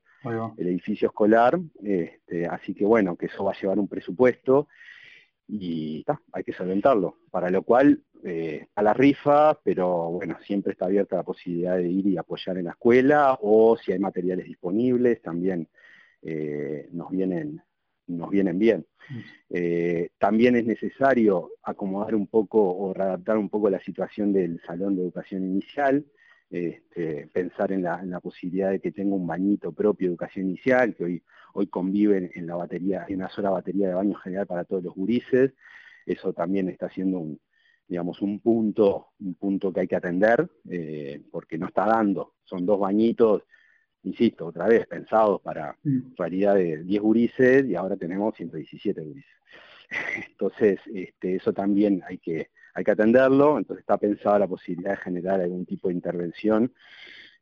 edificio 0.57 1.09
escolar, 1.09 1.59
este, 1.83 2.45
así 2.47 2.73
que 2.73 2.85
bueno, 2.85 3.15
que 3.15 3.27
eso 3.27 3.43
va 3.43 3.51
a 3.51 3.59
llevar 3.59 3.79
un 3.79 3.87
presupuesto 3.87 4.67
y 5.47 6.05
hay 6.31 6.43
que 6.43 6.53
solventarlo, 6.53 7.17
para 7.29 7.49
lo 7.49 7.63
cual 7.63 8.01
eh, 8.23 8.67
a 8.75 8.83
la 8.83 8.93
rifa, 8.93 9.59
pero 9.63 10.11
bueno, 10.11 10.37
siempre 10.45 10.73
está 10.73 10.85
abierta 10.85 11.17
la 11.17 11.23
posibilidad 11.23 11.75
de 11.77 11.89
ir 11.89 12.07
y 12.07 12.17
apoyar 12.17 12.57
en 12.57 12.65
la 12.65 12.71
escuela 12.71 13.37
o 13.41 13.75
si 13.77 13.91
hay 13.91 13.99
materiales 13.99 14.45
disponibles 14.45 15.21
también 15.21 15.67
eh, 16.21 16.87
nos, 16.91 17.09
vienen, 17.09 17.61
nos 18.07 18.29
vienen 18.29 18.59
bien. 18.59 18.85
Mm. 19.09 19.19
Eh, 19.49 20.09
también 20.19 20.55
es 20.55 20.65
necesario 20.65 21.51
acomodar 21.63 22.13
un 22.13 22.27
poco 22.27 22.61
o 22.61 22.93
readaptar 22.93 23.37
un 23.37 23.49
poco 23.49 23.69
la 23.69 23.79
situación 23.79 24.31
del 24.31 24.61
salón 24.65 24.95
de 24.95 25.01
educación 25.01 25.43
inicial, 25.43 26.05
este, 26.51 27.27
pensar 27.27 27.71
en 27.71 27.83
la, 27.83 28.19
posibilidad 28.19 28.71
de 28.71 28.81
que 28.81 28.91
tenga 28.91 29.15
un 29.15 29.25
bañito 29.25 29.71
propio 29.71 30.07
de 30.07 30.11
educación 30.11 30.49
inicial, 30.49 30.93
que 30.93 31.05
hoy, 31.05 31.23
hoy 31.53 31.67
conviven 31.67 32.29
en 32.35 32.45
la 32.45 32.55
batería, 32.55 33.05
en 33.07 33.15
una 33.15 33.29
sola 33.29 33.49
batería 33.49 33.87
de 33.87 33.93
baño 33.93 34.15
general 34.15 34.47
para 34.47 34.65
todos 34.65 34.83
los 34.83 34.93
gurises. 34.93 35.53
Eso 36.05 36.33
también 36.33 36.67
está 36.67 36.89
siendo 36.89 37.19
un, 37.19 37.39
digamos, 37.87 38.21
un 38.21 38.39
punto, 38.39 39.07
un 39.19 39.35
punto 39.35 39.71
que 39.71 39.81
hay 39.81 39.87
que 39.87 39.95
atender, 39.95 40.49
eh, 40.69 41.21
porque 41.31 41.57
no 41.57 41.67
está 41.67 41.85
dando. 41.85 42.35
Son 42.43 42.65
dos 42.65 42.79
bañitos, 42.79 43.43
insisto, 44.03 44.47
otra 44.47 44.67
vez, 44.67 44.87
pensados 44.87 45.41
para 45.41 45.77
mm. 45.83 46.15
realidad 46.17 46.55
de 46.55 46.83
10 46.83 47.01
gurises 47.01 47.65
y 47.65 47.75
ahora 47.75 47.95
tenemos 47.95 48.35
117 48.35 49.01
gurises. 49.01 49.31
Entonces, 50.31 50.79
este, 50.93 51.35
eso 51.35 51.53
también 51.53 52.01
hay 52.05 52.17
que, 52.17 52.49
hay 52.73 52.83
que 52.83 52.91
atenderlo, 52.91 53.57
entonces 53.57 53.81
está 53.81 53.97
pensada 53.97 54.39
la 54.39 54.47
posibilidad 54.47 54.91
de 54.91 54.97
generar 54.97 55.41
algún 55.41 55.65
tipo 55.65 55.87
de 55.87 55.93
intervención 55.93 56.71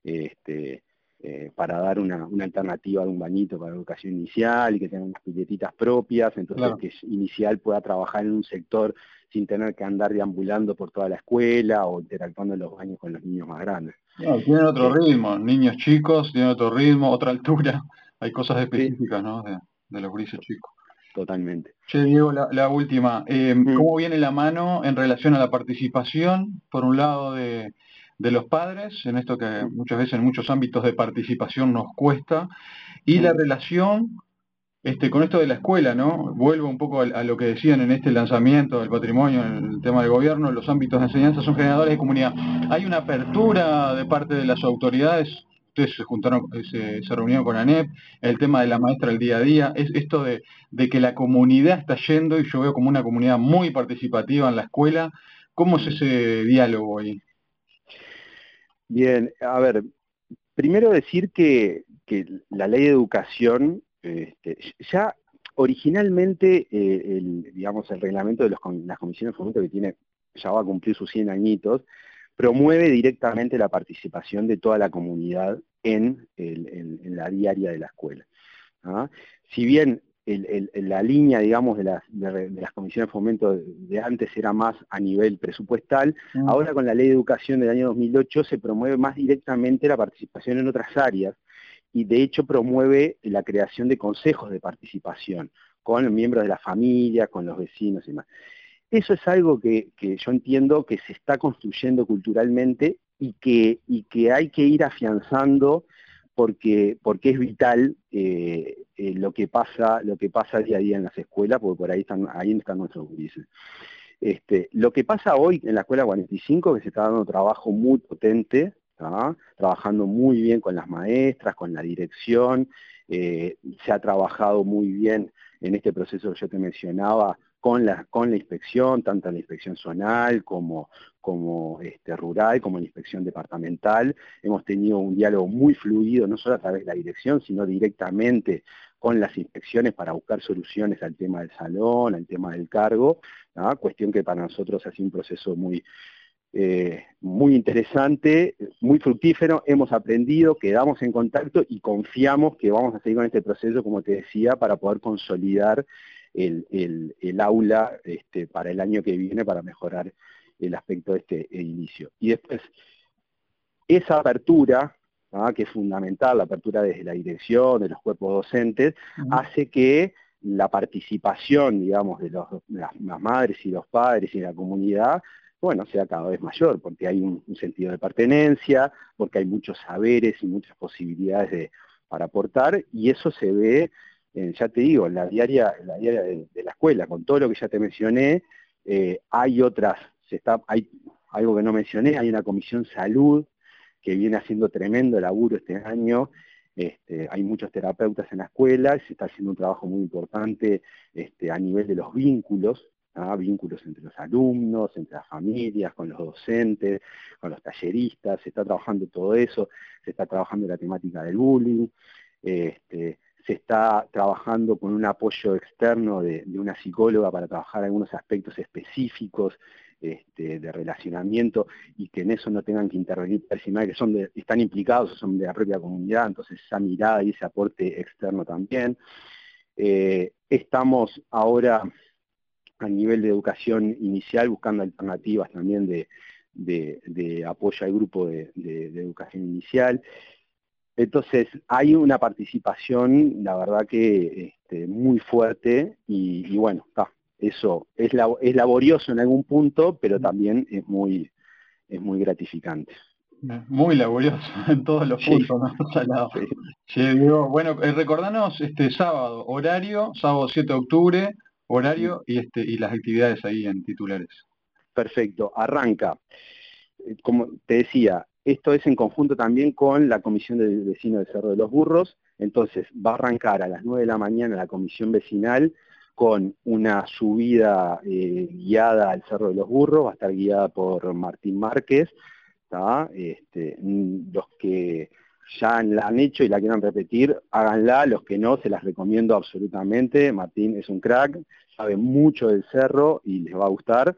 este, 0.03 0.83
eh, 1.21 1.51
para 1.53 1.81
dar 1.81 1.99
una, 1.99 2.29
alternativa 2.41 3.03
de 3.03 3.09
un 3.09 3.19
bañito 3.19 3.59
para 3.59 3.71
la 3.71 3.77
educación 3.77 4.13
inicial 4.13 4.77
y 4.77 4.79
que 4.79 4.87
tenga 4.87 5.03
unas 5.03 5.21
pilletitas 5.21 5.73
propias, 5.73 6.37
entonces 6.37 6.71
que 6.79 7.07
inicial 7.07 7.59
pueda 7.59 7.81
trabajar 7.81 8.25
en 8.25 8.31
un 8.31 8.43
sector 8.45 8.95
sin 9.29 9.45
tener 9.45 9.75
que 9.75 9.83
andar 9.83 10.13
deambulando 10.13 10.75
por 10.75 10.91
toda 10.91 11.09
la 11.09 11.17
escuela 11.17 11.85
o 11.85 11.99
interactuando 11.99 12.53
en 12.53 12.61
los 12.61 12.71
baños 12.71 12.97
con 12.97 13.11
los 13.11 13.21
niños 13.21 13.49
más 13.49 13.59
grandes. 13.59 13.95
tienen 14.17 14.65
otro 14.65 14.93
ritmo, 14.93 15.37
niños 15.37 15.75
chicos 15.75 16.31
tienen 16.31 16.51
otro 16.51 16.71
ritmo, 16.71 17.11
otra 17.11 17.31
altura, 17.31 17.83
hay 18.21 18.31
cosas 18.31 18.61
específicas 18.61 19.21
¿no? 19.21 19.43
de, 19.43 20.01
los 20.01 20.13
grises 20.13 20.39
chicos. 20.39 20.71
Totalmente. 21.13 21.75
Che, 21.87 22.03
Diego, 22.03 22.31
la, 22.31 22.69
última. 22.69 23.23
Eh, 23.27 23.55
mm. 23.55 23.75
¿Cómo 23.75 23.95
viene 23.95 24.17
la 24.17 24.31
mano 24.31 24.83
en 24.83 24.95
relación 24.95 25.33
a 25.33 25.39
la 25.39 25.49
participación, 25.49 26.61
por 26.69 26.85
un 26.85 26.97
lado, 26.97 27.33
de, 27.33 27.73
los 28.19 28.45
padres, 28.45 29.05
en 29.05 29.17
esto 29.17 29.37
que 29.37 29.45
mm. 29.45 29.75
muchas 29.75 29.97
veces 29.97 30.13
en 30.13 30.23
muchos 30.23 30.49
ámbitos 30.49 30.83
de 30.83 30.93
participación 30.93 31.73
nos 31.73 31.87
cuesta, 31.95 32.47
y 33.05 33.19
la 33.19 33.33
mm. 33.33 33.37
relación 33.37 34.09
este, 34.83 35.09
con 35.09 35.23
esto 35.23 35.39
de 35.39 35.47
la 35.47 35.55
escuela, 35.55 35.93
¿no? 35.93 36.33
Vuelvo 36.35 36.69
un 36.69 36.77
poco 36.77 37.01
a, 37.01 37.23
lo 37.23 37.35
que 37.35 37.45
decían 37.45 37.81
en 37.81 37.91
este 37.91 38.11
lanzamiento 38.11 38.79
del 38.79 38.89
patrimonio, 38.89 39.43
en 39.43 39.71
el 39.73 39.81
tema 39.81 40.01
del 40.01 40.11
gobierno, 40.11 40.51
los 40.51 40.69
ámbitos 40.69 40.99
de 40.99 41.07
enseñanza 41.07 41.41
son 41.41 41.55
generadores 41.55 41.91
de 41.91 41.97
comunidad. 41.97 42.33
¿Hay 42.69 42.85
una 42.85 42.97
apertura 42.97 43.93
de 43.93 44.05
parte 44.05 44.35
de 44.35 44.45
las 44.45 44.63
autoridades? 44.63 45.27
Ustedes 45.69 45.95
se 45.95 46.03
juntaron, 46.03 46.47
se, 46.69 47.01
reunieron 47.15 47.45
con 47.45 47.55
ANEP, 47.55 47.89
el 48.21 48.37
tema 48.37 48.61
de 48.61 48.67
la 48.67 48.79
maestra 48.79 49.11
el 49.11 49.19
día 49.19 49.37
a 49.37 49.41
día, 49.41 49.73
es 49.75 49.89
esto 49.95 50.23
de, 50.23 50.41
que 50.89 50.99
la 50.99 51.15
comunidad 51.15 51.79
está 51.79 51.95
yendo 51.95 52.39
y 52.39 52.49
yo 52.49 52.59
veo 52.59 52.73
como 52.73 52.89
una 52.89 53.03
comunidad 53.03 53.37
muy 53.37 53.71
participativa 53.71 54.49
en 54.49 54.55
la 54.55 54.63
escuela. 54.63 55.11
¿Cómo 55.53 55.77
es 55.77 55.87
ese 55.87 56.43
diálogo 56.43 56.99
ahí? 56.99 57.21
Bien, 58.87 59.31
a 59.41 59.59
ver, 59.59 59.83
primero 60.55 60.89
decir 60.89 61.31
que, 61.31 61.83
que 62.05 62.25
la 62.49 62.67
ley 62.67 62.83
de 62.83 62.89
educación 62.89 63.83
este, 64.01 64.57
ya 64.91 65.15
originalmente, 65.55 66.67
eh, 66.71 67.17
el, 67.17 67.51
digamos, 67.53 67.89
el 67.91 67.99
reglamento 67.99 68.43
de 68.43 68.49
las 68.49 68.97
comisiones 68.97 69.33
de 69.33 69.37
fomento 69.37 69.61
que 69.61 69.69
tiene, 69.69 69.95
ya 70.35 70.51
va 70.51 70.61
a 70.61 70.65
cumplir 70.65 70.95
sus 70.95 71.09
100 71.11 71.29
añitos, 71.29 71.81
promueve 72.39 72.89
directamente 72.89 73.57
la 73.57 73.67
participación 73.67 74.47
de 74.47 74.55
toda 74.55 74.77
la 74.77 74.89
comunidad 74.89 75.59
en, 75.83 76.25
la 76.37 77.29
diaria 77.29 77.71
de 77.71 77.79
la 77.79 77.87
escuela. 77.87 78.25
¿ah? 78.83 79.09
Si 79.49 79.65
bien 79.65 80.01
la 80.25 81.03
línea, 81.03 81.39
digamos, 81.39 81.77
de 81.77 81.83
las, 81.83 82.01
comisiones 82.73 83.09
de 83.09 83.11
fomento 83.11 83.57
de, 83.57 83.99
antes 83.99 84.29
era 84.37 84.53
más 84.53 84.77
a 84.89 85.01
nivel 85.01 85.37
presupuestal, 85.37 86.15
mm. 86.33 86.47
ahora 86.47 86.73
con 86.73 86.85
la 86.85 86.93
ley 86.93 87.07
de 87.07 87.13
educación 87.13 87.59
del 87.59 87.71
año 87.71 87.87
2008 87.87 88.45
se 88.45 88.57
promueve 88.57 88.95
más 88.95 89.15
directamente 89.15 89.89
la 89.89 89.97
participación 89.97 90.59
en 90.59 90.69
otras 90.69 90.95
áreas, 90.95 91.35
y 91.91 92.05
de 92.05 92.21
hecho 92.21 92.45
promueve 92.45 93.17
la 93.21 93.43
creación 93.43 93.89
de 93.89 93.97
consejos 93.97 94.49
de 94.49 94.61
participación 94.61 95.51
con 95.83 96.13
miembros 96.13 96.43
de 96.43 96.49
la 96.49 96.57
familia, 96.57 97.27
con 97.27 97.45
los 97.45 97.57
vecinos 97.57 98.05
y 98.05 98.11
demás. 98.11 98.27
Eso 98.91 99.13
es 99.13 99.27
algo 99.27 99.59
que, 99.59 99.91
yo 99.99 100.31
entiendo 100.31 100.85
que 100.85 100.97
se 101.05 101.13
está 101.13 101.37
construyendo 101.37 102.05
culturalmente 102.05 102.97
y 103.19 103.33
que, 103.33 103.81
hay 104.31 104.49
que 104.49 104.63
ir 104.63 104.83
afianzando 104.83 105.85
porque, 106.33 106.97
porque 107.01 107.31
es 107.31 107.39
vital 107.39 107.97
eh, 108.11 108.83
eh, 108.95 109.13
lo 109.13 109.31
que 109.31 109.47
pasa, 109.47 110.01
lo 110.03 110.17
que 110.17 110.29
pasa 110.29 110.59
día 110.59 110.77
a 110.77 110.79
día 110.79 110.97
en 110.97 111.03
las 111.03 111.17
escuelas, 111.17 111.59
porque 111.59 111.77
por 111.77 111.91
ahí 111.91 112.01
están, 112.01 112.27
ahí 112.33 112.51
están 112.53 112.79
nuestros 112.79 113.07
gurises. 113.07 113.45
Este, 114.21 114.69
lo 114.73 114.91
que 114.91 115.03
pasa 115.03 115.35
hoy 115.35 115.61
en 115.63 115.75
la 115.75 115.81
escuela 115.81 116.05
45, 116.05 116.75
que 116.75 116.81
se 116.81 116.87
está 116.89 117.03
dando 117.03 117.25
trabajo 117.25 117.71
muy 117.71 117.99
potente, 117.99 118.73
trabajando 119.55 120.07
muy 120.07 120.41
bien 120.41 120.59
con 120.59 120.75
las 120.75 120.87
maestras, 120.87 121.55
con 121.55 121.73
la 121.73 121.81
dirección, 121.81 122.69
eh, 123.07 123.57
se 123.85 123.91
ha 123.91 123.99
trabajado 123.99 124.63
muy 124.63 124.91
bien 124.91 125.31
en 125.61 125.75
este 125.75 125.93
proceso 125.93 126.33
que 126.33 126.39
yo 126.39 126.49
te 126.49 126.59
mencionaba 126.59 127.37
con 127.59 127.85
la, 127.85 128.05
con 128.09 128.29
la 128.29 128.37
inspección, 128.37 129.03
tanto 129.03 129.31
la 129.31 129.39
inspección 129.39 129.75
zonal 129.75 130.43
como, 130.43 130.89
como 131.19 131.79
este, 131.81 132.15
rural, 132.15 132.61
como 132.61 132.79
la 132.79 132.85
inspección 132.85 133.23
departamental. 133.23 134.15
Hemos 134.41 134.63
tenido 134.63 134.99
un 134.99 135.15
diálogo 135.15 135.47
muy 135.47 135.73
fluido, 135.73 136.27
no 136.27 136.37
solo 136.37 136.55
a 136.55 136.59
través 136.59 136.81
de 136.81 136.87
la 136.87 136.93
dirección, 136.93 137.41
sino 137.41 137.65
directamente 137.65 138.63
con 138.97 139.19
las 139.19 139.37
inspecciones 139.37 139.93
para 139.93 140.11
buscar 140.11 140.41
soluciones 140.41 141.01
al 141.01 141.15
tema 141.15 141.39
del 141.39 141.51
salón, 141.51 142.15
al 142.15 142.25
tema 142.25 142.51
del 142.51 142.67
cargo, 142.67 143.21
cuestión 143.79 144.11
que 144.11 144.23
para 144.23 144.41
nosotros 144.41 144.85
ha 144.85 144.91
sido 144.91 145.05
un 145.05 145.11
proceso 145.11 145.55
muy, 145.55 145.83
eh, 146.53 147.03
muy 147.21 147.55
interesante, 147.55 148.55
muy 148.81 148.99
fructífero, 148.99 149.63
hemos 149.65 149.91
aprendido, 149.91 150.55
quedamos 150.55 151.01
en 151.01 151.11
contacto 151.11 151.65
y 151.67 151.79
confiamos 151.79 152.57
que 152.57 152.71
vamos 152.71 152.95
a 152.95 152.99
seguir 152.99 153.17
con 153.17 153.25
este 153.25 153.41
proceso, 153.41 153.83
como 153.83 154.01
te 154.01 154.13
decía, 154.13 154.55
para 154.55 154.77
poder 154.77 154.99
consolidar 154.99 155.85
el, 156.33 157.41
aula 157.41 157.99
este, 158.03 158.47
para 158.47 158.71
el 158.71 158.79
año 158.79 159.03
que 159.03 159.17
viene, 159.17 159.45
para 159.45 159.61
mejorar 159.61 160.13
el 160.59 160.75
aspecto 160.75 161.13
de 161.13 161.19
este 161.19 161.47
inicio. 161.51 162.11
Y 162.19 162.29
después, 162.29 162.61
esa 163.87 164.19
apertura, 164.19 164.95
que 165.55 165.63
es 165.63 165.69
fundamental, 165.69 166.37
la 166.37 166.43
apertura 166.43 166.81
desde 166.81 167.03
la 167.03 167.13
dirección, 167.13 167.81
de 167.81 167.89
los 167.89 168.01
cuerpos 168.01 168.45
docentes, 168.45 168.95
hace 169.31 169.69
que 169.69 170.13
la 170.41 170.67
participación, 170.69 171.81
digamos, 171.81 172.19
de, 172.19 172.31
las, 172.67 172.91
madres 172.99 173.57
y 173.65 173.71
los 173.71 173.85
padres 173.87 174.33
y 174.33 174.39
la 174.39 174.53
comunidad 174.53 175.21
bueno, 175.61 175.85
sea 175.87 176.05
cada 176.05 176.29
vez 176.29 176.41
mayor, 176.41 176.79
porque 176.79 177.07
hay 177.07 177.21
un, 177.21 177.43
sentido 177.55 177.91
de 177.91 177.97
pertenencia, 177.97 178.93
porque 179.17 179.39
hay 179.39 179.45
muchos 179.45 179.77
saberes 179.85 180.41
y 180.41 180.47
muchas 180.47 180.75
posibilidades 180.77 181.71
para 182.07 182.25
aportar, 182.25 182.83
y 182.91 183.09
eso 183.09 183.29
se 183.31 183.51
ve, 183.51 183.91
ya 184.33 184.69
te 184.69 184.81
digo, 184.81 185.07
en 185.07 185.15
la 185.15 185.27
diaria, 185.27 185.73
la 185.83 185.97
diaria 185.97 186.21
de, 186.21 186.63
la 186.63 186.71
escuela, 186.71 187.07
con 187.07 187.25
todo 187.25 187.39
lo 187.39 187.49
que 187.49 187.59
ya 187.59 187.67
te 187.67 187.79
mencioné, 187.79 188.43
eh, 188.85 189.19
hay 189.29 189.61
otras, 189.61 189.97
hay 190.67 190.89
algo 191.31 191.55
que 191.55 191.63
no 191.63 191.73
mencioné, 191.73 192.17
hay 192.17 192.29
una 192.29 192.43
comisión 192.43 192.85
salud 192.85 193.45
que 194.01 194.15
viene 194.15 194.37
haciendo 194.37 194.69
tremendo 194.69 195.19
laburo 195.19 195.57
este 195.57 195.75
año, 195.75 196.29
este, 196.75 197.27
hay 197.29 197.43
muchos 197.43 197.71
terapeutas 197.71 198.31
en 198.31 198.37
la 198.37 198.45
escuela, 198.45 198.97
se 199.05 199.13
está 199.13 199.25
haciendo 199.25 199.51
un 199.51 199.57
trabajo 199.57 199.87
muy 199.87 200.01
importante 200.01 200.81
este, 201.13 201.51
a 201.51 201.59
nivel 201.59 201.87
de 201.87 201.95
los 201.95 202.13
vínculos, 202.13 202.87
vínculos 203.37 203.81
entre 203.85 204.03
los 204.03 204.17
alumnos, 204.17 204.95
entre 204.95 205.15
las 205.15 205.27
familias, 205.27 205.93
con 205.93 206.09
los 206.09 206.17
docentes, 206.17 207.01
con 207.39 207.51
los 207.51 207.61
talleristas, 207.61 208.39
se 208.41 208.49
está 208.49 208.63
trabajando 208.63 209.07
todo 209.07 209.35
eso, 209.35 209.69
se 210.03 210.11
está 210.11 210.25
trabajando 210.25 210.67
la 210.67 210.77
temática 210.77 211.23
del 211.23 211.37
bullying, 211.37 211.87
este, 212.41 213.19
se 213.49 213.55
está 213.55 214.07
trabajando 214.11 214.77
con 214.77 214.93
un 214.93 215.03
apoyo 215.05 215.55
externo 215.55 216.21
de, 216.21 216.43
una 216.53 216.75
psicóloga 216.75 217.31
para 217.31 217.47
trabajar 217.47 217.83
algunos 217.83 218.13
aspectos 218.13 218.55
específicos 218.59 219.57
este, 219.99 220.59
de 220.59 220.71
relacionamiento 220.71 221.65
y 221.97 222.09
que 222.09 222.21
en 222.21 222.29
eso 222.29 222.51
no 222.51 222.61
tengan 222.61 222.87
que 222.87 222.97
intervenir 222.97 223.47
personal 223.47 223.87
que 223.87 223.95
son 223.95 224.15
están 224.35 224.61
implicados 224.61 225.17
son 225.17 225.39
de 225.39 225.47
la 225.47 225.53
propia 225.53 225.79
comunidad, 225.79 226.27
entonces 226.27 226.59
esa 226.63 226.79
mirada 226.79 227.23
y 227.23 227.31
ese 227.31 227.43
aporte 227.43 227.99
externo 227.99 228.45
también. 228.45 228.95
Eh, 229.75 230.33
estamos 230.47 231.19
ahora 231.31 231.81
a 232.77 232.87
nivel 232.87 233.23
de 233.23 233.29
educación 233.29 233.97
inicial, 233.99 234.47
buscando 234.47 234.83
alternativas 234.83 235.49
también 235.49 235.87
de, 236.53 237.45
apoyo 237.47 237.83
al 237.83 237.93
grupo 237.93 238.27
de, 238.27 238.51
educación 238.55 239.41
inicial. 239.41 240.03
Entonces, 240.99 241.47
hay 241.69 241.95
una 241.95 242.17
participación, 242.17 243.41
la 243.41 243.55
verdad 243.55 243.87
que 243.87 244.55
este, 244.63 244.85
muy 244.85 245.19
fuerte 245.19 245.95
y, 246.05 246.57
bueno, 246.57 246.85
eso 247.37 247.87
es, 247.95 248.11
es 248.41 248.55
laborioso 248.55 249.13
en 249.13 249.21
algún 249.21 249.45
punto, 249.45 249.97
pero 249.97 250.19
también 250.19 250.67
es 250.69 250.85
muy, 250.89 251.31
es 251.87 252.01
muy 252.01 252.19
gratificante. 252.19 252.93
Muy 253.69 253.95
laborioso 253.95 254.37
en 254.67 254.83
todos 254.83 255.07
los 255.07 255.23
puntos, 255.23 255.57
¿no? 255.57 256.29
bueno, 257.49 257.81
eh, 257.81 257.93
recordanos 257.93 258.59
este 258.59 258.91
sábado, 258.91 259.45
horario, 259.45 260.11
sábado 260.15 260.49
7 260.49 260.67
de 260.67 260.79
octubre, 260.79 261.35
horario 261.67 262.23
y, 262.27 262.39
este, 262.39 262.59
y 262.59 262.77
las 262.77 262.91
actividades 262.91 263.45
ahí 263.45 263.65
en 263.65 263.85
titulares. 263.85 264.27
Perfecto, 264.93 265.53
arranca. 265.55 266.17
Eh, 267.07 267.15
como 267.23 267.47
te 267.65 267.75
decía, 267.75 268.25
esto 268.51 268.73
es 268.73 268.85
en 268.85 268.95
conjunto 268.95 269.35
también 269.35 269.71
con 269.71 270.09
la 270.09 270.21
Comisión 270.21 270.57
de 270.57 270.67
Vecinos 270.67 271.25
de 271.25 271.31
Cerro 271.31 271.49
de 271.49 271.55
los 271.55 271.69
Burros, 271.69 272.17
entonces 272.37 272.87
va 273.05 273.11
a 273.11 273.15
arrancar 273.15 273.61
a 273.61 273.67
las 273.67 273.83
9 273.83 274.01
de 274.01 274.07
la 274.07 274.17
mañana 274.17 274.55
la 274.55 274.67
Comisión 274.67 275.11
Vecinal 275.11 275.73
con 276.15 276.55
una 276.65 277.05
subida 277.07 278.01
eh, 278.03 278.49
guiada 278.51 279.11
al 279.11 279.23
Cerro 279.23 279.49
de 279.49 279.55
los 279.55 279.67
Burros, 279.67 280.05
va 280.05 280.09
a 280.11 280.13
estar 280.13 280.31
guiada 280.33 280.67
por 280.69 281.13
Martín 281.13 281.59
Márquez, 281.59 282.09
este, 283.13 283.77
mm, 283.81 284.31
los 284.33 284.45
que 284.59 285.09
ya 285.59 285.81
la 285.81 286.07
han 286.07 286.19
hecho 286.19 286.43
y 286.43 286.49
la 286.49 286.59
quieran 286.59 286.81
repetir, 286.81 287.35
háganla, 287.51 288.05
los 288.05 288.23
que 288.23 288.37
no, 288.37 288.57
se 288.57 288.69
las 288.69 288.83
recomiendo 288.83 289.35
absolutamente, 289.35 290.31
Martín 290.31 290.77
es 290.77 290.89
un 290.89 290.99
crack, 290.99 291.39
sabe 291.75 291.97
mucho 291.97 292.49
del 292.49 292.63
cerro 292.71 293.21
y 293.23 293.39
les 293.39 293.55
va 293.55 293.65
a 293.65 293.69
gustar, 293.69 294.15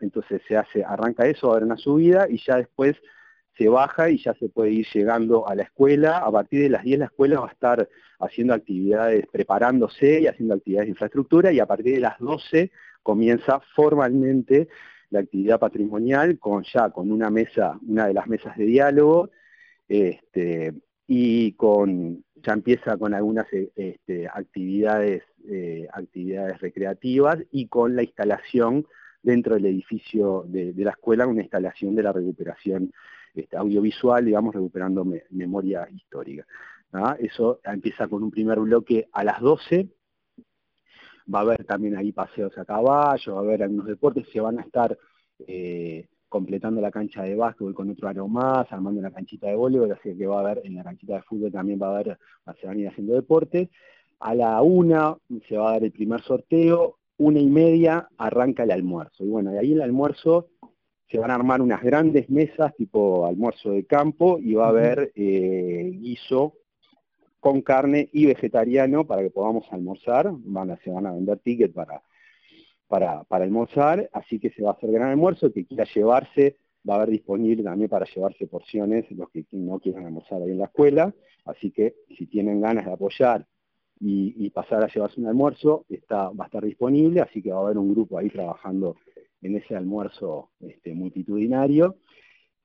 entonces 0.00 0.40
se 0.48 0.56
hace, 0.56 0.84
arranca 0.84 1.26
eso, 1.26 1.48
va 1.48 1.54
a 1.54 1.56
haber 1.56 1.66
una 1.66 1.76
subida 1.76 2.26
y 2.28 2.38
ya 2.44 2.56
después 2.56 2.96
se 3.58 3.68
baja 3.68 4.08
y 4.08 4.18
ya 4.18 4.34
se 4.34 4.48
puede 4.48 4.70
ir 4.70 4.86
llegando 4.94 5.48
a 5.48 5.54
la 5.56 5.64
escuela, 5.64 6.18
a 6.18 6.30
partir 6.30 6.62
de 6.62 6.68
las 6.70 6.84
10 6.84 7.00
la 7.00 7.04
escuela 7.06 7.40
va 7.40 7.48
a 7.48 7.52
estar 7.52 7.88
haciendo 8.20 8.54
actividades, 8.54 9.26
preparándose 9.26 10.20
y 10.20 10.26
haciendo 10.28 10.54
actividades 10.54 10.86
de 10.86 10.90
infraestructura 10.90 11.52
y 11.52 11.58
a 11.58 11.66
partir 11.66 11.94
de 11.94 12.00
las 12.00 12.18
12 12.20 12.70
comienza 13.02 13.60
formalmente 13.74 14.68
la 15.10 15.20
actividad 15.20 15.58
patrimonial 15.58 16.38
con 16.38 16.62
ya 16.62 16.90
con 16.90 17.10
una 17.10 17.30
mesa, 17.30 17.78
una 17.86 18.06
de 18.06 18.14
las 18.14 18.28
mesas 18.28 18.56
de 18.56 18.64
diálogo, 18.64 19.30
este, 19.88 20.74
y 21.06 21.52
con, 21.52 22.24
ya 22.36 22.52
empieza 22.52 22.96
con 22.96 23.14
algunas 23.14 23.46
este, 23.52 24.28
actividades, 24.28 25.22
eh, 25.48 25.88
actividades 25.92 26.60
recreativas 26.60 27.38
y 27.50 27.66
con 27.66 27.96
la 27.96 28.02
instalación 28.02 28.86
dentro 29.22 29.54
del 29.54 29.66
edificio 29.66 30.44
de, 30.46 30.72
la 30.76 30.90
escuela, 30.90 31.26
una 31.26 31.42
instalación 31.42 31.94
de 31.94 32.02
la 32.02 32.12
recuperación 32.12 32.92
este, 33.34 33.56
audiovisual, 33.56 34.24
digamos, 34.24 34.54
recuperando 34.54 35.06
memoria 35.30 35.88
histórica. 35.90 36.46
Eso 37.18 37.60
empieza 37.64 38.08
con 38.08 38.22
un 38.22 38.30
primer 38.30 38.58
bloque 38.60 39.08
a 39.12 39.22
las 39.22 39.40
12, 39.40 39.88
va 41.32 41.40
a 41.40 41.42
haber 41.42 41.64
también 41.64 41.96
ahí 41.96 42.12
paseos 42.12 42.56
a 42.56 42.64
caballo, 42.64 43.34
va 43.34 43.40
a 43.40 43.44
haber 43.44 43.62
algunos 43.62 43.86
deportes, 43.86 44.26
se 44.32 44.40
van 44.40 44.58
a 44.58 44.62
estar 44.62 44.96
eh, 45.46 46.08
completando 46.28 46.80
la 46.80 46.90
cancha 46.90 47.22
de 47.22 47.34
básquetbol 47.34 47.74
con 47.74 47.90
otro 47.90 48.08
aro 48.08 48.28
más, 48.28 48.70
armando 48.72 49.00
una 49.00 49.10
canchita 49.10 49.48
de 49.48 49.54
voleibol, 49.54 49.92
así 49.92 50.16
que 50.16 50.26
va 50.26 50.38
a 50.38 50.40
haber, 50.40 50.62
en 50.64 50.74
la 50.74 50.84
canchita 50.84 51.14
de 51.14 51.22
fútbol 51.22 51.52
también 51.52 51.80
va 51.80 51.88
a 51.88 51.98
haber, 51.98 52.18
se 52.60 52.66
van 52.66 52.76
a 52.76 52.80
ir 52.80 52.88
haciendo 52.88 53.14
deportes. 53.14 53.68
A 54.20 54.34
la 54.34 54.60
una 54.62 55.16
se 55.48 55.56
va 55.56 55.70
a 55.70 55.72
dar 55.74 55.84
el 55.84 55.92
primer 55.92 56.20
sorteo, 56.22 56.98
una 57.18 57.38
y 57.38 57.48
media 57.48 58.08
arranca 58.16 58.64
el 58.64 58.70
almuerzo. 58.70 59.24
Y 59.24 59.28
bueno, 59.28 59.52
de 59.52 59.58
ahí 59.58 59.72
el 59.72 59.82
almuerzo 59.82 60.48
se 61.10 61.18
van 61.18 61.30
a 61.30 61.34
armar 61.34 61.62
unas 61.62 61.82
grandes 61.82 62.28
mesas 62.30 62.74
tipo 62.76 63.26
almuerzo 63.26 63.70
de 63.70 63.84
campo 63.84 64.38
y 64.38 64.54
va 64.54 64.66
a 64.66 64.70
haber 64.70 65.12
eh, 65.14 65.90
guiso 66.00 66.54
con 67.40 67.62
carne 67.62 68.08
y 68.12 68.26
vegetariano 68.26 69.06
para 69.06 69.22
que 69.22 69.30
podamos 69.30 69.66
almorzar. 69.70 70.30
Van 70.32 70.70
a, 70.70 70.76
se 70.78 70.90
van 70.90 71.06
a 71.06 71.12
vender 71.12 71.38
tickets 71.38 71.72
para 71.72 72.02
para, 72.88 73.26
almorzar, 73.28 74.08
así 74.12 74.40
que 74.40 74.50
se 74.50 74.62
va 74.62 74.70
a 74.70 74.72
hacer 74.72 74.90
gran 74.90 75.10
almuerzo, 75.10 75.46
el 75.46 75.52
que 75.52 75.66
quiera 75.66 75.84
llevarse 75.94 76.56
va 76.88 76.94
a 76.94 76.96
haber 76.96 77.10
disponible 77.10 77.62
también 77.62 77.90
para 77.90 78.06
llevarse 78.06 78.46
porciones, 78.46 79.10
los 79.10 79.28
que 79.30 79.44
no 79.52 79.78
quieran 79.78 80.06
almorzar 80.06 80.42
ahí 80.42 80.50
en 80.50 80.58
la 80.58 80.64
escuela, 80.64 81.14
así 81.44 81.70
que 81.70 81.96
si 82.16 82.26
tienen 82.26 82.60
ganas 82.60 82.86
de 82.86 82.92
apoyar 82.92 83.46
y, 84.00 84.48
pasar 84.50 84.82
a 84.82 84.88
llevarse 84.88 85.20
un 85.20 85.26
almuerzo, 85.26 85.84
está, 85.88 86.30
va 86.30 86.44
a 86.44 86.46
estar 86.46 86.64
disponible, 86.64 87.20
así 87.20 87.42
que 87.42 87.52
va 87.52 87.58
a 87.58 87.62
haber 87.64 87.78
un 87.78 87.92
grupo 87.92 88.16
ahí 88.16 88.30
trabajando 88.30 88.96
en 89.42 89.56
ese 89.56 89.76
almuerzo 89.76 90.50
este, 90.60 90.94
multitudinario. 90.94 91.96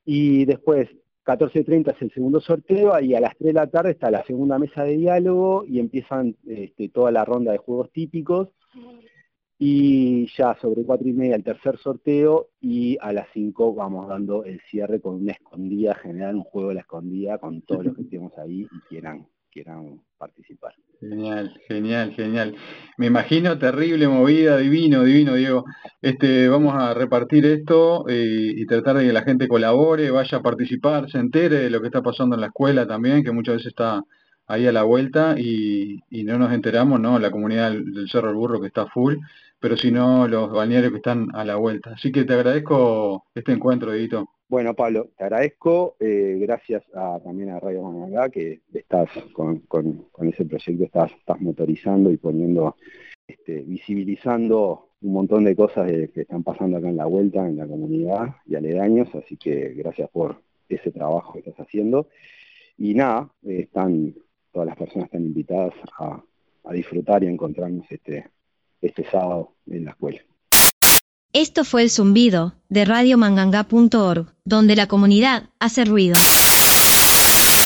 Y 0.05 0.45
después, 0.45 0.89
14.30 1.25 1.95
es 1.95 2.01
el 2.01 2.11
segundo 2.11 2.41
sorteo 2.41 2.99
y 2.99 3.15
a 3.15 3.21
las 3.21 3.37
3 3.37 3.47
de 3.47 3.53
la 3.53 3.67
tarde 3.67 3.91
está 3.91 4.11
la 4.11 4.25
segunda 4.25 4.59
mesa 4.59 4.83
de 4.83 4.97
diálogo 4.97 5.63
y 5.65 5.79
empiezan 5.79 6.35
este, 6.45 6.89
toda 6.89 7.11
la 7.11 7.23
ronda 7.23 7.51
de 7.51 7.59
juegos 7.59 7.91
típicos 7.91 8.49
y 9.57 10.27
ya 10.35 10.57
sobre 10.59 10.83
cuatro 10.83 11.07
y 11.07 11.13
media 11.13 11.37
el 11.37 11.43
tercer 11.43 11.77
sorteo 11.77 12.49
y 12.59 12.97
a 12.99 13.13
las 13.13 13.27
5 13.33 13.73
vamos 13.73 14.09
dando 14.09 14.43
el 14.43 14.59
cierre 14.69 14.99
con 14.99 15.15
una 15.15 15.31
escondida, 15.31 15.95
generar 15.95 16.35
un 16.35 16.43
juego 16.43 16.69
de 16.69 16.75
la 16.75 16.81
escondida 16.81 17.37
con 17.37 17.61
todos 17.61 17.85
los 17.85 17.95
que 17.95 18.01
estemos 18.01 18.37
ahí 18.37 18.67
y 18.69 18.79
quieran, 18.89 19.25
quieran 19.53 20.01
participar. 20.17 20.73
Genial, 20.99 21.53
genial, 21.67 22.13
genial. 22.13 22.55
Me 22.97 23.07
imagino 23.07 23.57
terrible 23.57 24.07
movida, 24.07 24.57
divino, 24.57 25.03
divino, 25.03 25.35
Diego. 25.35 25.65
Este, 26.01 26.47
vamos 26.49 26.73
a 26.75 26.93
repartir 26.93 27.45
esto 27.45 28.05
eh, 28.09 28.53
y 28.55 28.65
tratar 28.65 28.97
de 28.97 29.05
que 29.05 29.13
la 29.13 29.23
gente 29.23 29.47
colabore, 29.47 30.11
vaya 30.11 30.37
a 30.39 30.41
participar, 30.41 31.09
se 31.09 31.19
entere 31.19 31.57
de 31.59 31.69
lo 31.69 31.81
que 31.81 31.87
está 31.87 32.01
pasando 32.01 32.35
en 32.35 32.41
la 32.41 32.47
escuela 32.47 32.87
también, 32.87 33.23
que 33.23 33.31
muchas 33.31 33.55
veces 33.55 33.67
está 33.67 34.03
ahí 34.47 34.67
a 34.67 34.71
la 34.71 34.83
vuelta 34.83 35.35
y, 35.37 36.01
no 36.09 36.37
nos 36.37 36.53
enteramos, 36.53 36.99
¿no? 36.99 37.19
La 37.19 37.31
comunidad 37.31 37.71
del 37.71 38.09
Cerro 38.09 38.29
del 38.29 38.37
Burro 38.37 38.61
que 38.61 38.67
está 38.67 38.87
full, 38.87 39.15
pero 39.59 39.77
si 39.77 39.91
no 39.91 40.27
los 40.27 40.51
balnearios 40.51 40.91
que 40.91 40.97
están 40.97 41.27
a 41.33 41.43
la 41.45 41.55
vuelta. 41.55 41.91
Así 41.95 42.11
que 42.11 42.23
te 42.23 42.33
agradezco 42.33 43.25
este 43.35 43.51
encuentro, 43.53 43.93
Edito. 43.93 44.29
Bueno, 44.47 44.75
Pablo, 44.75 45.09
te 45.17 45.23
agradezco, 45.23 45.95
eh, 45.99 46.37
gracias 46.39 46.83
también 47.23 47.49
a 47.49 47.59
Radio 47.59 47.83
Managá, 47.83 48.29
que 48.29 48.61
estás 48.73 49.09
con, 49.33 49.63
ese 50.21 50.45
proyecto, 50.45 50.83
estás, 50.83 51.11
estás 51.11 51.41
motorizando 51.41 52.11
y 52.11 52.17
poniendo, 52.17 52.75
este, 53.27 53.61
visibilizando 53.61 54.89
un 55.01 55.13
montón 55.13 55.43
de 55.45 55.55
cosas 55.55 55.87
que 55.87 56.21
están 56.21 56.43
pasando 56.43 56.77
acá 56.77 56.89
en 56.89 56.97
la 56.97 57.05
vuelta, 57.05 57.47
en 57.47 57.57
la 57.57 57.67
comunidad 57.67 58.35
y 58.45 58.55
aledaños, 58.55 59.13
así 59.15 59.37
que 59.37 59.73
gracias 59.73 60.09
por 60.09 60.41
ese 60.69 60.91
trabajo 60.91 61.33
que 61.33 61.39
estás 61.39 61.65
haciendo. 61.65 62.07
Y 62.77 62.93
nada, 62.93 63.29
eh, 63.43 63.61
están 63.61 64.13
todas 64.51 64.67
las 64.67 64.77
personas 64.77 65.05
están 65.05 65.23
invitadas 65.23 65.73
a, 65.99 66.23
disfrutar 66.71 67.23
y 67.23 67.27
a 67.27 67.31
encontrarnos 67.31 67.85
este, 67.91 68.29
este 68.81 69.03
sábado 69.03 69.53
en 69.67 69.85
la 69.85 69.91
escuela. 69.91 70.21
Esto 71.33 71.65
fue 71.65 71.81
el 71.81 71.89
zumbido 71.89 72.53
de 72.69 72.85
radiomanganga.org, 72.85 74.27
donde 74.45 74.75
la 74.75 74.87
comunidad 74.87 75.49
hace 75.59 75.83
ruido. 75.83 76.15